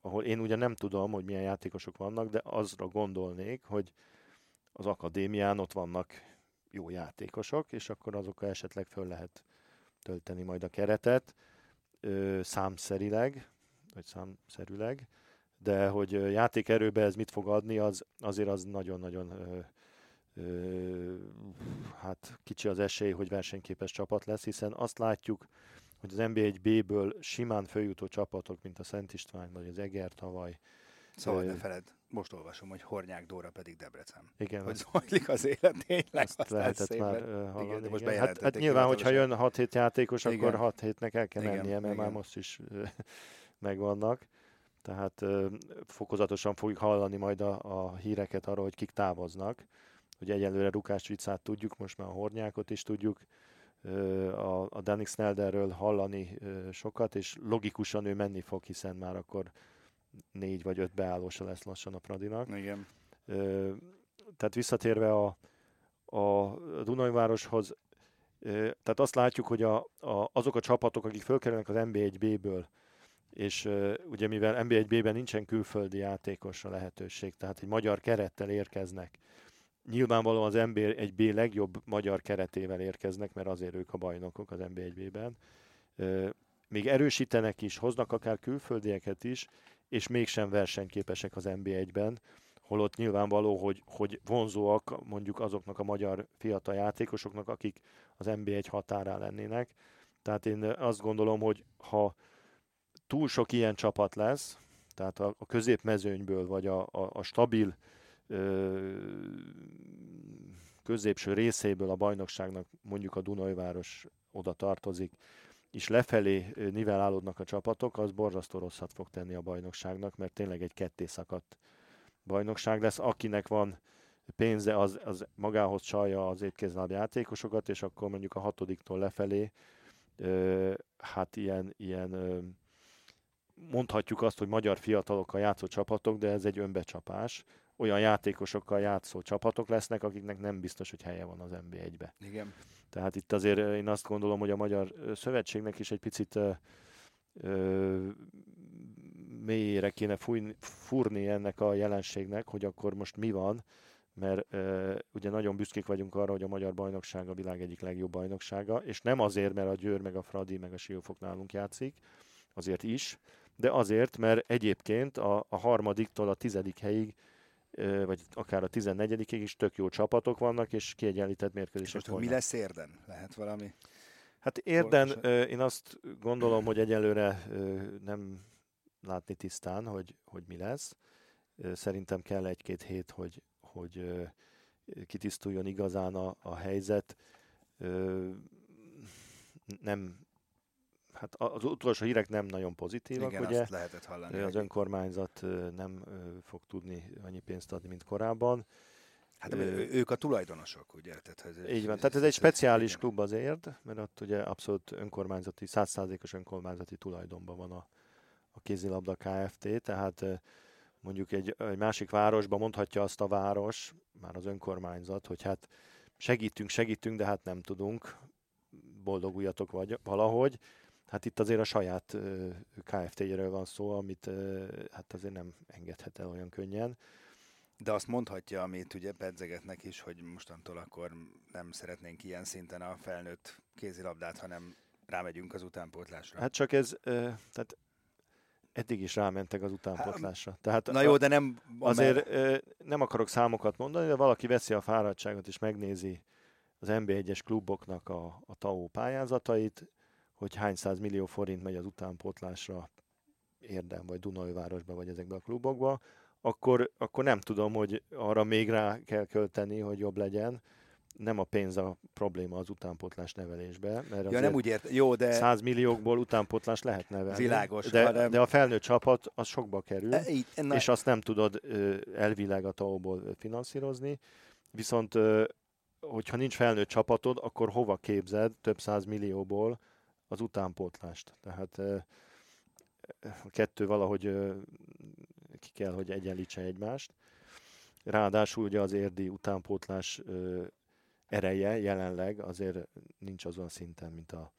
ahol 0.00 0.24
én 0.24 0.40
ugye 0.40 0.56
nem 0.56 0.74
tudom, 0.74 1.12
hogy 1.12 1.24
milyen 1.24 1.42
játékosok 1.42 1.96
vannak, 1.96 2.28
de 2.30 2.40
azra 2.44 2.88
gondolnék, 2.88 3.64
hogy 3.64 3.92
az 4.72 4.86
akadémián 4.86 5.58
ott 5.58 5.72
vannak 5.72 6.12
jó 6.70 6.90
játékosok, 6.90 7.72
és 7.72 7.90
akkor 7.90 8.16
azokkal 8.16 8.48
esetleg 8.48 8.86
föl 8.86 9.06
lehet 9.06 9.44
tölteni 10.02 10.42
majd 10.42 10.64
a 10.64 10.68
keretet 10.68 11.34
ö, 12.00 12.40
számszerileg, 12.42 13.48
vagy 13.94 14.04
számszerűleg, 14.04 15.08
de 15.58 15.88
hogy 15.88 16.10
játékerőbe 16.10 17.02
ez 17.02 17.14
mit 17.14 17.30
fog 17.30 17.48
adni, 17.48 17.78
az 17.78 18.04
azért 18.18 18.48
az 18.48 18.64
nagyon-nagyon 18.64 19.32
hát 21.98 22.38
kicsi 22.44 22.68
az 22.68 22.78
esély, 22.78 23.10
hogy 23.10 23.28
versenyképes 23.28 23.90
csapat 23.90 24.24
lesz, 24.24 24.44
hiszen 24.44 24.72
azt 24.72 24.98
látjuk, 24.98 25.48
hogy 26.00 26.10
az 26.12 26.18
NB1B-ből 26.18 27.20
simán 27.20 27.64
följutó 27.64 28.06
csapatok, 28.06 28.62
mint 28.62 28.78
a 28.78 28.82
Szent 28.82 29.12
István 29.12 29.52
vagy 29.52 29.66
az 29.68 29.78
Eger 29.78 30.12
tavaly, 30.12 30.58
Szóval 31.20 31.42
ne 31.42 31.54
feled, 31.54 31.82
most 32.08 32.32
olvasom, 32.32 32.68
hogy 32.68 32.82
Hornyák 32.82 33.26
Dóra 33.26 33.50
pedig 33.50 33.76
Debrecen. 33.76 34.22
Igen. 34.38 34.64
Hogy 34.64 34.74
zajlik 34.74 35.28
az 35.28 35.44
élet 35.44 35.84
tényleg. 35.86 36.28
Azt 36.36 36.50
lehetett 36.50 36.98
már 36.98 37.20
hallani. 37.22 37.66
Igen, 37.66 37.82
de 37.82 37.88
most 37.88 38.02
igen. 38.02 38.18
Hát, 38.18 38.40
hát 38.40 38.54
nyilván, 38.54 38.86
hogyha 38.86 39.10
jön 39.10 39.36
6-7 39.38 39.72
játékos, 39.72 40.24
igen. 40.24 40.38
akkor 40.38 40.54
6 40.54 40.80
hétnek 40.80 41.14
el 41.14 41.28
kell 41.28 41.42
igen, 41.42 41.56
mennie, 41.56 41.80
mert 41.80 41.94
igen. 41.94 42.04
már 42.04 42.10
most 42.10 42.36
is 42.36 42.60
megvannak. 43.58 44.26
Tehát 44.82 45.24
fokozatosan 45.86 46.54
fogjuk 46.54 46.78
hallani 46.78 47.16
majd 47.16 47.40
a, 47.40 47.58
a 47.62 47.96
híreket 47.96 48.46
arról, 48.46 48.64
hogy 48.64 48.74
kik 48.74 48.90
távoznak. 48.90 49.64
Ugye 50.20 50.34
egyelőre 50.34 50.70
Rukás 50.70 51.08
Vicát 51.08 51.40
tudjuk, 51.40 51.76
most 51.76 51.98
már 51.98 52.08
a 52.08 52.12
Hornyákot 52.12 52.70
is 52.70 52.82
tudjuk, 52.82 53.18
a, 54.34 54.66
a 54.70 54.80
Danik 54.80 55.06
Snelderről 55.06 55.70
hallani 55.70 56.38
sokat, 56.70 57.14
és 57.14 57.36
logikusan 57.42 58.04
ő 58.04 58.14
menni 58.14 58.40
fog, 58.40 58.64
hiszen 58.64 58.96
már 58.96 59.16
akkor 59.16 59.50
négy 60.32 60.62
vagy 60.62 60.78
öt 60.78 60.94
beállósa 60.94 61.44
lesz 61.44 61.62
lassan 61.62 61.94
a 61.94 61.98
Pradinak. 61.98 62.48
Igen. 62.56 62.86
Ö, 63.26 63.72
tehát 64.36 64.54
visszatérve 64.54 65.12
a, 65.12 65.36
a 66.04 66.56
Dunajvároshoz, 66.84 67.76
ö, 68.38 68.50
tehát 68.52 69.00
azt 69.00 69.14
látjuk, 69.14 69.46
hogy 69.46 69.62
a, 69.62 69.76
a, 70.00 70.30
azok 70.32 70.56
a 70.56 70.60
csapatok, 70.60 71.04
akik 71.04 71.22
fölkerülnek 71.22 71.68
az 71.68 71.76
NB1B-ből, 71.78 72.64
és 73.30 73.64
ö, 73.64 73.94
ugye 74.10 74.28
mivel 74.28 74.66
NB1B-ben 74.68 75.14
nincsen 75.14 75.44
külföldi 75.44 75.98
játékosra 75.98 76.70
lehetőség, 76.70 77.34
tehát 77.36 77.58
egy 77.62 77.68
magyar 77.68 78.00
kerettel 78.00 78.50
érkeznek, 78.50 79.18
nyilvánvalóan 79.90 80.46
az 80.46 80.54
NB1B 80.56 81.34
legjobb 81.34 81.82
magyar 81.84 82.20
keretével 82.20 82.80
érkeznek, 82.80 83.32
mert 83.32 83.48
azért 83.48 83.74
ők 83.74 83.92
a 83.92 83.98
bajnokok 83.98 84.50
az 84.50 84.60
NB1B-ben. 84.74 85.36
Még 86.68 86.86
erősítenek 86.86 87.62
is, 87.62 87.76
hoznak 87.76 88.12
akár 88.12 88.38
külföldieket 88.38 89.24
is, 89.24 89.48
és 89.90 90.06
mégsem 90.06 90.48
versenyképesek 90.48 91.36
az 91.36 91.44
NB1-ben, 91.48 92.20
holott 92.60 92.96
nyilvánvaló, 92.96 93.56
hogy, 93.56 93.82
hogy 93.86 94.20
vonzóak 94.24 95.04
mondjuk 95.04 95.40
azoknak 95.40 95.78
a 95.78 95.84
magyar 95.84 96.26
fiatal 96.38 96.74
játékosoknak, 96.74 97.48
akik 97.48 97.80
az 98.16 98.26
NB1 98.28 98.64
határán 98.68 99.18
lennének. 99.18 99.74
Tehát 100.22 100.46
én 100.46 100.62
azt 100.64 101.00
gondolom, 101.00 101.40
hogy 101.40 101.64
ha 101.76 102.14
túl 103.06 103.28
sok 103.28 103.52
ilyen 103.52 103.74
csapat 103.74 104.14
lesz, 104.14 104.58
tehát 104.94 105.18
a, 105.18 105.34
a 105.38 105.46
középmezőnyből, 105.46 106.46
vagy 106.46 106.66
a, 106.66 106.80
a, 106.80 107.10
a 107.12 107.22
stabil 107.22 107.76
ö, 108.26 108.96
középső 110.82 111.32
részéből 111.32 111.90
a 111.90 111.96
bajnokságnak 111.96 112.66
mondjuk 112.82 113.16
a 113.16 113.20
Dunajváros 113.20 114.06
oda 114.30 114.52
tartozik, 114.52 115.12
és 115.70 115.88
lefelé 115.88 116.52
nivellálódnak 116.54 117.38
a 117.38 117.44
csapatok, 117.44 117.98
az 117.98 118.12
borzasztó 118.12 118.58
rosszat 118.58 118.92
fog 118.92 119.08
tenni 119.08 119.34
a 119.34 119.40
bajnokságnak, 119.40 120.16
mert 120.16 120.32
tényleg 120.32 120.62
egy 120.62 120.74
ketté 120.74 121.06
szakadt 121.06 121.56
bajnokság 122.24 122.82
lesz. 122.82 122.98
Akinek 122.98 123.48
van 123.48 123.78
pénze, 124.36 124.78
az, 124.78 125.00
az 125.04 125.26
magához 125.34 125.82
csalja 125.82 126.28
az 126.28 126.42
étkézláb 126.42 126.90
játékosokat, 126.90 127.68
és 127.68 127.82
akkor 127.82 128.08
mondjuk 128.08 128.34
a 128.34 128.40
hatodiktól 128.40 128.98
lefelé, 128.98 129.52
ö, 130.16 130.72
hát 130.98 131.36
ilyen, 131.36 131.74
ilyen 131.76 132.12
ö, 132.12 132.38
mondhatjuk 133.54 134.22
azt, 134.22 134.38
hogy 134.38 134.48
magyar 134.48 134.78
fiatalokkal 134.78 135.40
játszó 135.40 135.66
csapatok, 135.66 136.18
de 136.18 136.28
ez 136.28 136.44
egy 136.44 136.58
önbecsapás. 136.58 137.44
Olyan 137.76 138.00
játékosokkal 138.00 138.80
játszó 138.80 139.22
csapatok 139.22 139.68
lesznek, 139.68 140.02
akiknek 140.02 140.38
nem 140.38 140.60
biztos, 140.60 140.90
hogy 140.90 141.02
helye 141.02 141.24
van 141.24 141.40
az 141.40 141.50
NB1-be. 141.52 142.14
Igen. 142.20 142.52
Tehát 142.90 143.16
itt 143.16 143.32
azért 143.32 143.58
én 143.58 143.88
azt 143.88 144.06
gondolom, 144.06 144.38
hogy 144.38 144.50
a 144.50 144.56
Magyar 144.56 144.94
Szövetségnek 145.14 145.78
is 145.78 145.90
egy 145.90 145.98
picit 145.98 146.38
ö, 147.34 148.08
mélyére 149.44 149.90
kéne 149.90 150.16
fújni, 150.16 150.54
fúrni 150.60 151.28
ennek 151.28 151.60
a 151.60 151.74
jelenségnek, 151.74 152.48
hogy 152.48 152.64
akkor 152.64 152.94
most 152.94 153.16
mi 153.16 153.30
van, 153.30 153.64
mert 154.14 154.46
ö, 154.54 154.94
ugye 155.12 155.30
nagyon 155.30 155.56
büszkék 155.56 155.86
vagyunk 155.86 156.14
arra, 156.14 156.32
hogy 156.32 156.42
a 156.42 156.48
Magyar 156.48 156.74
Bajnokság 156.74 157.28
a 157.28 157.34
világ 157.34 157.62
egyik 157.62 157.80
legjobb 157.80 158.10
bajnoksága, 158.10 158.76
és 158.76 159.00
nem 159.00 159.20
azért, 159.20 159.54
mert 159.54 159.68
a 159.68 159.74
Győr, 159.74 160.00
meg 160.00 160.16
a 160.16 160.22
Fradi, 160.22 160.56
meg 160.56 160.72
a 160.72 160.76
Siófok 160.76 161.20
nálunk 161.20 161.52
játszik, 161.52 161.98
azért 162.54 162.82
is, 162.82 163.18
de 163.56 163.70
azért, 163.70 164.16
mert 164.18 164.50
egyébként 164.50 165.18
a, 165.18 165.46
a 165.48 165.56
harmadiktól 165.56 166.28
a 166.28 166.34
tizedik 166.34 166.78
helyig 166.78 167.14
vagy 168.04 168.20
akár 168.32 168.62
a 168.62 168.68
14 168.68 169.32
is 169.32 169.56
tök 169.56 169.76
jó 169.76 169.88
csapatok 169.88 170.38
vannak, 170.38 170.72
és 170.72 170.94
kiegyenlített 170.94 171.52
mérkőzések 171.52 172.08
Most 172.08 172.24
mi 172.24 172.28
lesz 172.28 172.52
érden? 172.52 172.98
Lehet 173.06 173.34
valami? 173.34 173.74
Hát 174.38 174.58
érden 174.58 175.08
én 175.46 175.60
azt 175.60 175.98
gondolom, 176.20 176.64
hogy 176.64 176.78
egyelőre 176.78 177.46
nem 178.04 178.40
látni 179.00 179.34
tisztán, 179.34 179.86
hogy, 179.86 180.14
hogy 180.24 180.42
mi 180.46 180.56
lesz. 180.56 180.96
Szerintem 181.72 182.20
kell 182.20 182.46
egy-két 182.46 182.82
hét, 182.82 183.10
hogy, 183.10 183.42
hogy 183.60 184.04
kitisztuljon 185.06 185.66
igazán 185.66 186.14
a, 186.14 186.36
a 186.38 186.54
helyzet. 186.54 187.16
Nem 189.80 190.18
hát 191.20 191.34
az 191.34 191.64
utolsó 191.64 192.04
hírek 192.04 192.28
nem 192.28 192.46
nagyon 192.46 192.74
pozitívak, 192.74 193.30
Igen, 193.30 193.44
ugye? 193.44 193.60
azt 193.60 193.70
lehetett 193.70 194.04
hallani. 194.04 194.38
Az 194.38 194.54
önkormányzat 194.54 195.44
nem 195.76 196.04
fog 196.42 196.60
tudni 196.66 197.12
annyi 197.22 197.40
pénzt 197.40 197.72
adni, 197.72 197.88
mint 197.88 198.04
korábban. 198.04 198.66
Hát 199.38 199.54
ő, 199.54 199.88
ők 199.90 200.10
a 200.10 200.14
tulajdonosok, 200.14 200.94
ugye? 200.94 201.14
Tehát, 201.14 201.44
ez, 201.44 201.74
így 201.74 201.86
van, 201.86 201.96
tehát 201.96 202.14
ez 202.14 202.22
egy 202.22 202.32
speciális 202.32 202.96
klub 202.96 203.18
azért, 203.18 203.70
mert 203.82 203.98
ott 203.98 204.20
ugye 204.20 204.42
abszolút 204.42 204.92
önkormányzati, 204.92 205.66
százszázalékos 205.66 206.32
önkormányzati 206.32 206.96
tulajdonban 206.96 207.56
van 207.56 207.70
a, 207.70 207.86
a 208.50 208.60
kézilabda 208.60 209.14
Kft. 209.14 209.82
Tehát 209.82 210.24
mondjuk 211.00 211.32
egy, 211.32 211.54
egy 211.58 211.78
másik 211.78 212.10
városban 212.10 212.58
mondhatja 212.58 213.02
azt 213.02 213.20
a 213.20 213.26
város, 213.26 213.94
már 214.20 214.36
az 214.36 214.46
önkormányzat, 214.46 215.26
hogy 215.26 215.42
hát 215.42 215.68
segítünk, 216.16 216.68
segítünk, 216.68 217.18
de 217.18 217.24
hát 217.24 217.44
nem 217.44 217.62
tudunk, 217.62 218.16
boldoguljatok 219.02 219.72
vagy 219.72 219.98
valahogy. 220.02 220.58
Hát 221.10 221.24
itt 221.24 221.38
azért 221.38 221.60
a 221.60 221.64
saját 221.64 222.16
KFT-ről 222.84 223.50
van 223.50 223.64
szó, 223.64 223.96
amit 223.96 224.30
hát 224.90 225.12
azért 225.12 225.34
nem 225.34 225.54
engedhet 225.66 226.18
el 226.18 226.28
olyan 226.28 226.48
könnyen. 226.48 226.96
De 227.78 227.92
azt 227.92 228.06
mondhatja, 228.06 228.62
amit 228.62 228.94
ugye 228.94 229.12
pedzegetnek 229.12 229.84
is, 229.84 230.00
hogy 230.00 230.22
mostantól 230.22 230.78
akkor 230.78 231.12
nem 231.52 231.72
szeretnénk 231.72 232.24
ilyen 232.24 232.44
szinten 232.44 232.82
a 232.82 232.96
felnőtt 232.96 233.60
kézilabdát, 233.74 234.38
hanem 234.38 234.76
rámegyünk 235.06 235.54
az 235.54 235.62
utánpótlásra. 235.62 236.40
Hát 236.40 236.52
csak 236.52 236.72
ez, 236.72 236.96
tehát 237.52 237.76
eddig 238.72 239.00
is 239.00 239.16
rámentek 239.16 239.62
az 239.62 239.72
utánpótlásra. 239.72 240.58
Tehát 240.60 240.86
Na 240.86 241.00
jó, 241.00 241.16
de 241.16 241.28
nem... 241.28 241.60
Azért 241.78 242.28
nem 242.84 243.00
akarok 243.00 243.28
számokat 243.28 243.76
mondani, 243.76 244.06
de 244.06 244.14
valaki 244.16 244.46
veszi 244.46 244.74
a 244.74 244.80
fáradtságot 244.80 245.46
és 245.46 245.58
megnézi 245.58 246.22
az 246.78 246.88
NB1-es 246.90 247.40
kluboknak 247.44 248.08
a, 248.08 248.42
a 248.46 248.54
TAO 248.54 248.86
pályázatait, 248.86 249.86
hogy 250.40 250.54
hány 250.54 250.74
száz 250.74 250.98
millió 250.98 251.26
forint 251.26 251.62
megy 251.62 251.76
az 251.76 251.84
utánpótlásra 251.84 252.90
Érdem, 253.58 254.02
vagy 254.06 254.18
Dunajvárosba, 254.18 254.94
vagy 254.94 255.08
ezekbe 255.08 255.34
a 255.34 255.38
klubokba, 255.38 256.00
akkor, 256.40 256.90
akkor 256.98 257.24
nem 257.24 257.40
tudom, 257.40 257.72
hogy 257.72 258.02
arra 258.10 258.44
még 258.44 258.70
rá 258.70 258.98
kell 259.04 259.24
költeni, 259.24 259.78
hogy 259.78 259.98
jobb 259.98 260.16
legyen. 260.16 260.62
Nem 261.16 261.38
a 261.38 261.44
pénz 261.44 261.76
a 261.76 261.96
probléma 262.12 262.58
az 262.58 262.68
utánpótlás 262.68 263.34
nevelésbe. 263.34 264.04
Mert 264.10 264.30
ja, 264.30 264.40
nem 264.40 264.54
úgy 264.54 264.66
ért, 264.66 264.90
jó, 264.90 265.14
de... 265.14 265.32
100 265.32 265.60
milliókból 265.60 266.18
utánpótlás 266.18 266.82
lehet 266.82 267.10
nevelni. 267.10 267.42
Világos. 267.42 267.90
De, 267.90 268.04
hanem... 268.04 268.30
de 268.30 268.40
a 268.40 268.46
felnőtt 268.46 268.82
csapat 268.82 269.32
az 269.34 269.46
sokba 269.46 269.80
kerül, 269.80 270.14
E, 270.14 270.28
így, 270.28 270.46
na, 270.54 270.74
és 270.74 270.88
azt 270.88 271.04
nem 271.04 271.20
tudod 271.20 271.60
elvileg 272.14 272.64
a 272.64 272.72
TAO-ból 272.72 273.22
finanszírozni. 273.38 274.18
Viszont, 274.70 275.18
hogyha 276.00 276.36
nincs 276.36 276.54
felnőtt 276.54 276.88
csapatod, 276.88 277.38
akkor 277.42 277.70
hova 277.70 277.96
képzed 277.96 278.52
több 278.60 278.80
száz 278.80 279.04
millióból 279.04 279.78
az 280.30 280.40
utánpótlást? 280.40 281.34
Tehát 281.40 281.78
a 283.20 283.50
kettő 283.50 283.86
valahogy 283.86 284.22
ki 285.58 285.70
kell, 285.74 285.92
hogy 285.92 286.10
egyenlítse 286.10 286.60
egymást. 286.60 287.14
Ráadásul 288.04 288.64
ugye 288.64 288.80
az 288.80 288.92
érdi 288.92 289.28
utánpótlás 289.28 290.20
ereje 291.28 291.78
jelenleg 291.78 292.40
azért 292.40 292.88
nincs 293.18 293.44
azon 293.44 293.68
szinten, 293.68 294.12
mint 294.12 294.32
a, 294.32 294.52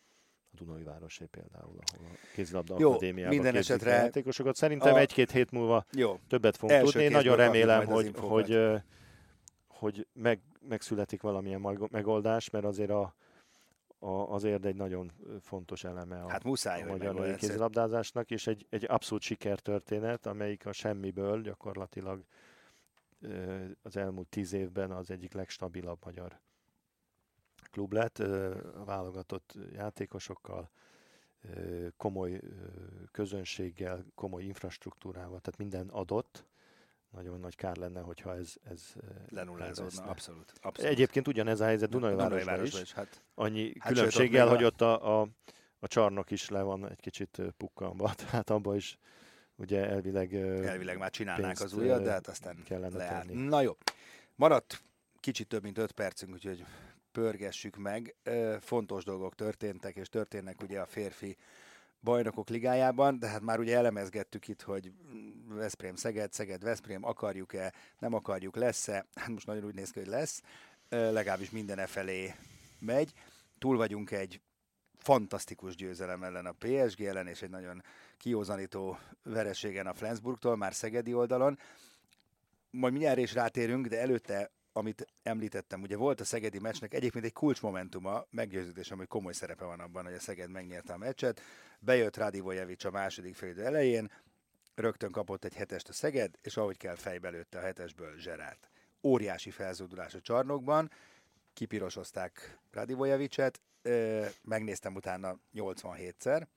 a 0.52 0.64
Dunai 0.64 0.84
Városé 0.84 1.26
például, 1.26 1.78
ahol 1.92 2.08
a 2.14 2.18
kézilabda 2.34 2.76
Jó, 2.80 2.90
akadémiában 2.90 3.34
minden 3.34 3.56
esetre 3.56 3.92
a 3.92 3.96
játékosokat. 4.02 4.56
Szerintem 4.56 4.94
a- 4.94 5.00
egy-két 5.00 5.32
hét 5.32 5.52
múlva 5.52 5.86
jó. 5.92 6.20
többet 6.28 6.58
fogunk 6.58 6.80
Első 6.80 6.92
tudni. 6.92 7.04
Én 7.08 7.12
nagyon 7.12 7.36
remélem, 7.36 7.86
hogy, 7.86 8.12
hogy, 8.16 8.58
hogy 9.68 10.08
meg, 10.14 10.42
megszületik 10.68 11.22
valamilyen 11.22 11.88
megoldás, 11.92 12.50
mert 12.50 12.66
azért 12.66 12.90
a, 12.90 13.16
a, 14.04 14.34
azért 14.34 14.66
egy 14.66 14.76
nagyon 14.76 15.12
fontos 15.42 15.84
eleme 15.84 16.22
a, 16.22 16.30
Hát 16.30 16.44
muszáj, 16.44 16.82
a 16.82 16.86
magyar 16.86 17.36
kézilabdázásnak, 17.36 18.32
és 18.32 18.48
egy, 18.48 18.66
egy 18.70 18.86
abszolút 18.88 19.24
sikertörténet, 19.24 20.26
amelyik 20.26 20.66
a 20.66 20.72
semmiből 20.72 21.42
gyakorlatilag 21.42 22.24
az 23.82 23.98
elmúlt 23.98 24.28
tíz 24.28 24.54
évben 24.54 24.92
az 24.92 25.12
egyik 25.12 25.34
legstabilabb 25.34 26.06
magyar 26.06 26.40
klub 27.72 27.94
lett, 27.94 28.18
válogatott 28.86 29.58
játékosokkal, 29.74 30.70
komoly 31.98 32.40
közönséggel, 33.12 34.06
komoly 34.16 34.44
infrastruktúrával, 34.44 35.40
tehát 35.40 35.58
minden 35.58 35.88
adott. 35.88 36.46
Nagyon 37.12 37.40
nagy 37.40 37.56
kár 37.56 37.76
lenne, 37.78 38.02
hogyha 38.02 38.36
ez, 38.36 38.54
ez 38.64 38.94
Lenullázódna, 39.30 40.04
abszolút. 40.04 40.54
abszolút. 40.62 40.92
Egyébként 40.92 41.28
ugyanez 41.28 41.60
a 41.60 41.66
helyzet 41.66 41.90
Dunajvárosban 41.90 42.40
Dunajvárosban 42.40 42.82
is. 42.82 42.94
Hát, 42.94 43.22
Annyi 43.36 43.74
Hát 43.80 43.94
különbséggel, 43.94 44.48
hogy 44.48 44.64
ott 44.64 44.82
a, 44.82 45.20
a, 45.22 45.28
a 45.80 45.88
csarnok 45.88 46.32
is 46.32 46.50
le 46.50 46.62
van 46.62 46.90
egy 46.90 47.00
kicsit 47.00 47.42
pukkanva, 47.58 48.14
tehát 48.30 48.50
abban 48.50 48.76
is 48.76 48.98
ugye 49.56 49.90
elvileg, 49.90 50.34
elvileg 50.36 50.98
már 50.98 51.10
csinálnák 51.10 51.60
az 51.60 51.74
újat, 51.74 52.04
de 52.04 52.12
hát 52.12 52.28
aztán 52.28 52.64
kellene 52.64 52.98
leállt. 52.98 53.28
tenni. 53.28 53.48
Na 53.48 53.62
jó. 53.62 53.78
Maradt 54.36 54.84
kicsit 55.20 55.48
több 55.48 55.64
mint 55.64 55.78
öt 55.78 55.92
percünk, 55.92 56.34
úgyhogy 56.34 56.66
pörgessük 57.12 57.78
meg. 57.78 58.16
Fontos 58.60 59.04
dolgok 59.04 59.36
történtek, 59.36 59.96
és 59.96 60.10
történnek 60.10 60.62
ugye 60.62 60.80
a 60.80 60.86
férfi 60.86 61.38
bajnokok 62.02 62.50
ligájában, 62.50 63.20
de 63.20 63.28
hát 63.28 63.42
már 63.42 63.60
ugye 63.60 63.78
elemezgettük 63.78 64.48
itt, 64.48 64.62
hogy 64.62 64.92
Veszprém, 65.48 65.96
Szeged, 65.96 66.34
Szeged, 66.34 66.64
Veszprém, 66.64 67.04
akarjuk-e, 67.06 67.74
nem 68.00 68.14
akarjuk, 68.14 68.56
lesz-e, 68.56 69.06
hát 69.14 69.28
most 69.28 69.48
nagyon 69.48 69.64
úgy 69.64 69.76
néz 69.76 69.92
ki, 69.92 70.00
hogy 70.00 70.08
lesz, 70.08 70.42
legalábbis 70.90 71.50
minden 71.50 71.80
e 71.80 71.88
felé 71.88 72.34
megy. 72.80 73.14
Túl 73.60 73.78
vagyunk 73.78 74.12
egy 74.12 74.42
fantasztikus 74.98 75.76
győzelem 75.76 76.24
ellen 76.24 76.46
a 76.46 76.56
PSG 76.60 77.02
ellen, 77.02 77.28
és 77.28 77.42
egy 77.42 77.50
nagyon 77.50 77.84
kiózanító 78.18 78.98
vereségen 79.24 79.88
a 79.88 79.94
Flensburgtól, 79.94 80.56
már 80.56 80.74
szegedi 80.74 81.14
oldalon. 81.14 81.60
Majd 82.70 82.94
mindjárt 82.94 83.20
is 83.20 83.34
rátérünk, 83.34 83.88
de 83.88 84.00
előtte, 84.00 84.52
amit 84.74 85.06
említettem, 85.24 85.82
ugye 85.82 85.96
volt 85.96 86.20
a 86.20 86.24
szegedi 86.24 86.60
meccsnek 86.60 86.94
egyébként 86.94 87.26
egy 87.26 87.34
kulcsmomentuma, 87.34 88.26
meggyőződésem, 88.30 88.98
hogy 88.98 89.08
komoly 89.08 89.34
szerepe 89.34 89.66
van 89.66 89.80
abban, 89.80 90.04
hogy 90.04 90.14
a 90.14 90.20
Szeged 90.20 90.50
megnyerte 90.50 90.94
a 90.94 90.98
meccset. 90.98 91.42
Bejött 91.80 92.18
Radivojevic 92.18 92.84
a 92.84 92.92
második 92.92 93.36
félidő 93.36 93.66
elején, 93.66 94.12
rögtön 94.76 95.12
kapott 95.12 95.44
egy 95.44 95.56
hetest 95.56 95.90
a 95.90 95.94
Szeged, 95.94 96.36
és 96.42 96.58
ahogy 96.58 96.78
kell 96.78 96.96
fejbe 96.96 97.30
lőtte 97.30 97.58
a 97.58 97.62
hetesből 97.62 98.18
Zserárt. 98.18 98.70
Óriási 99.04 99.52
felzódulás 99.52 100.14
a 100.14 100.22
csarnokban, 100.22 100.92
kipirosozták 101.54 102.60
Radivojevicet, 102.72 103.62
megnéztem 104.42 104.96
utána 104.96 105.40
87-szer, 105.54 106.48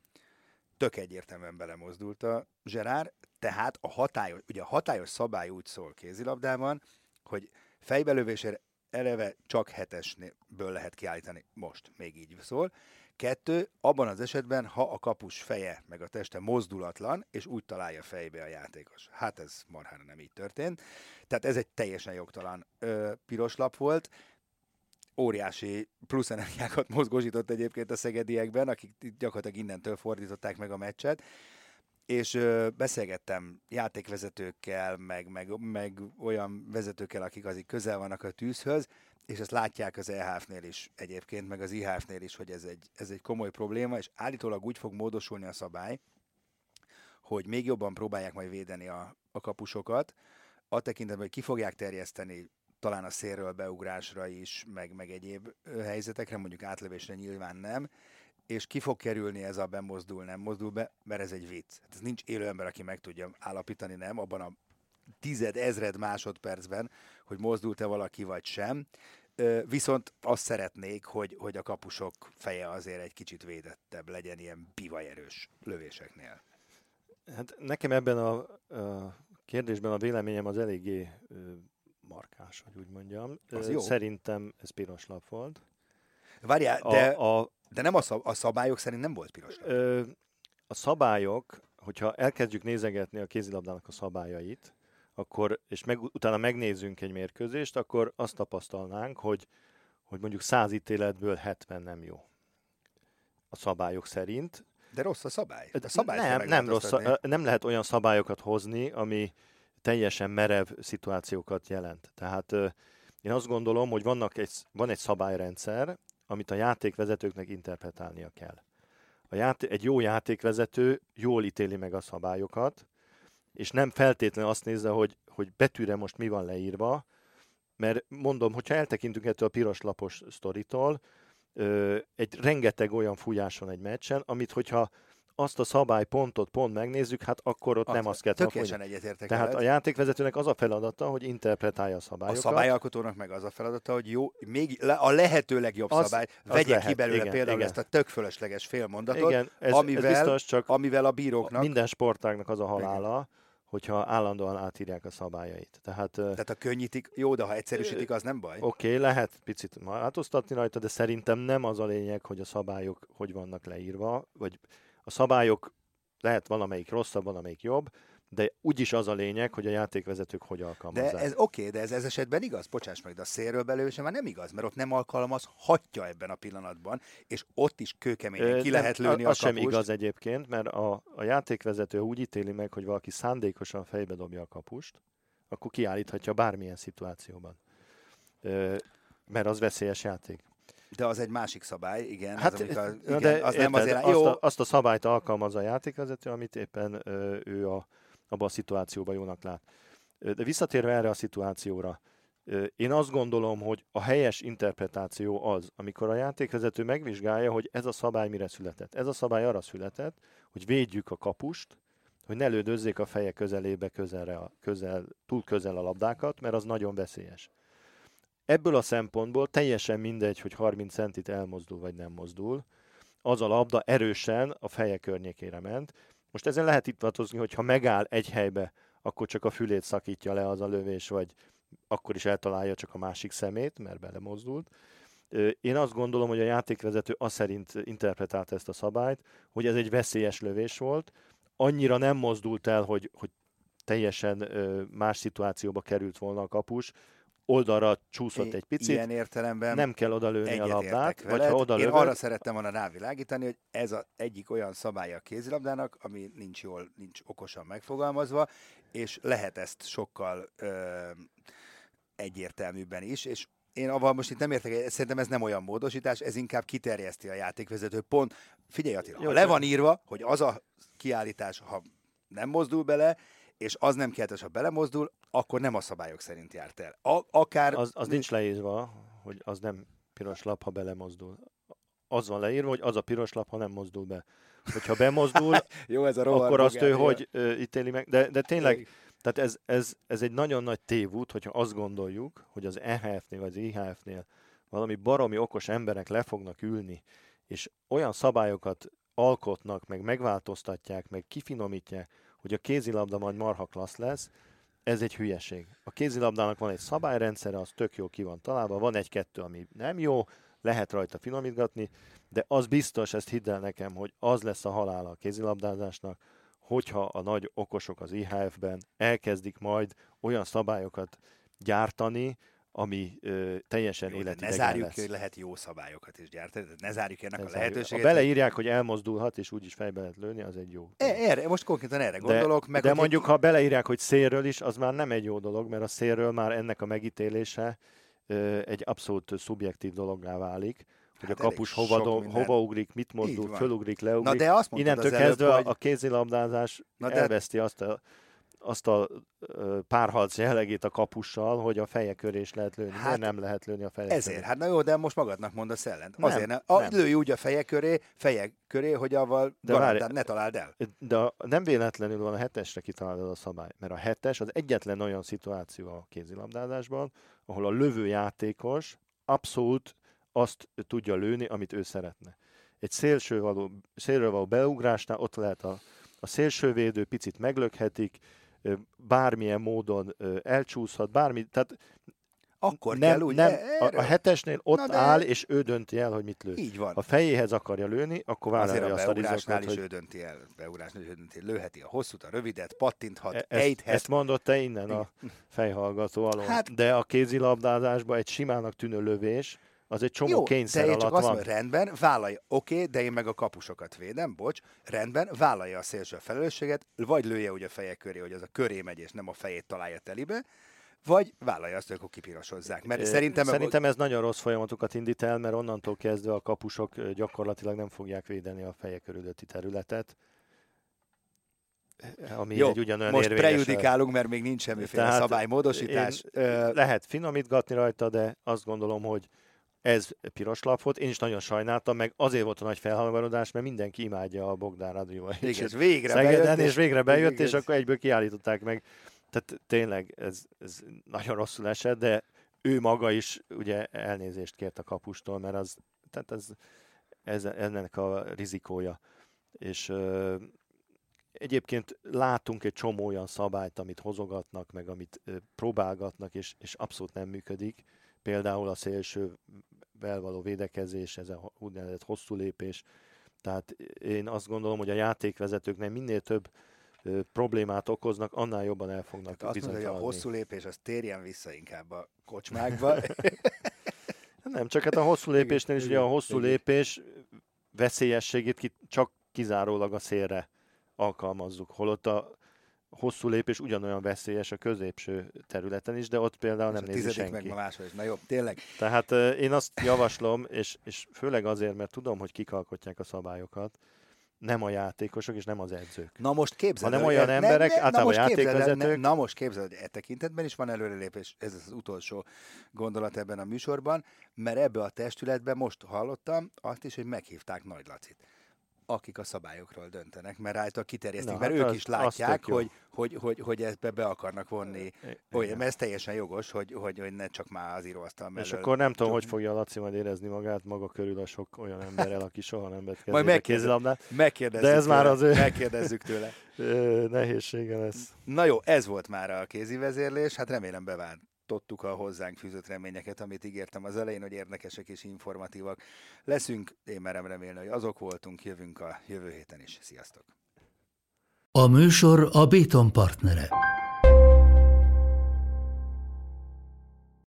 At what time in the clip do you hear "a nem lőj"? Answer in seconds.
356.66-357.14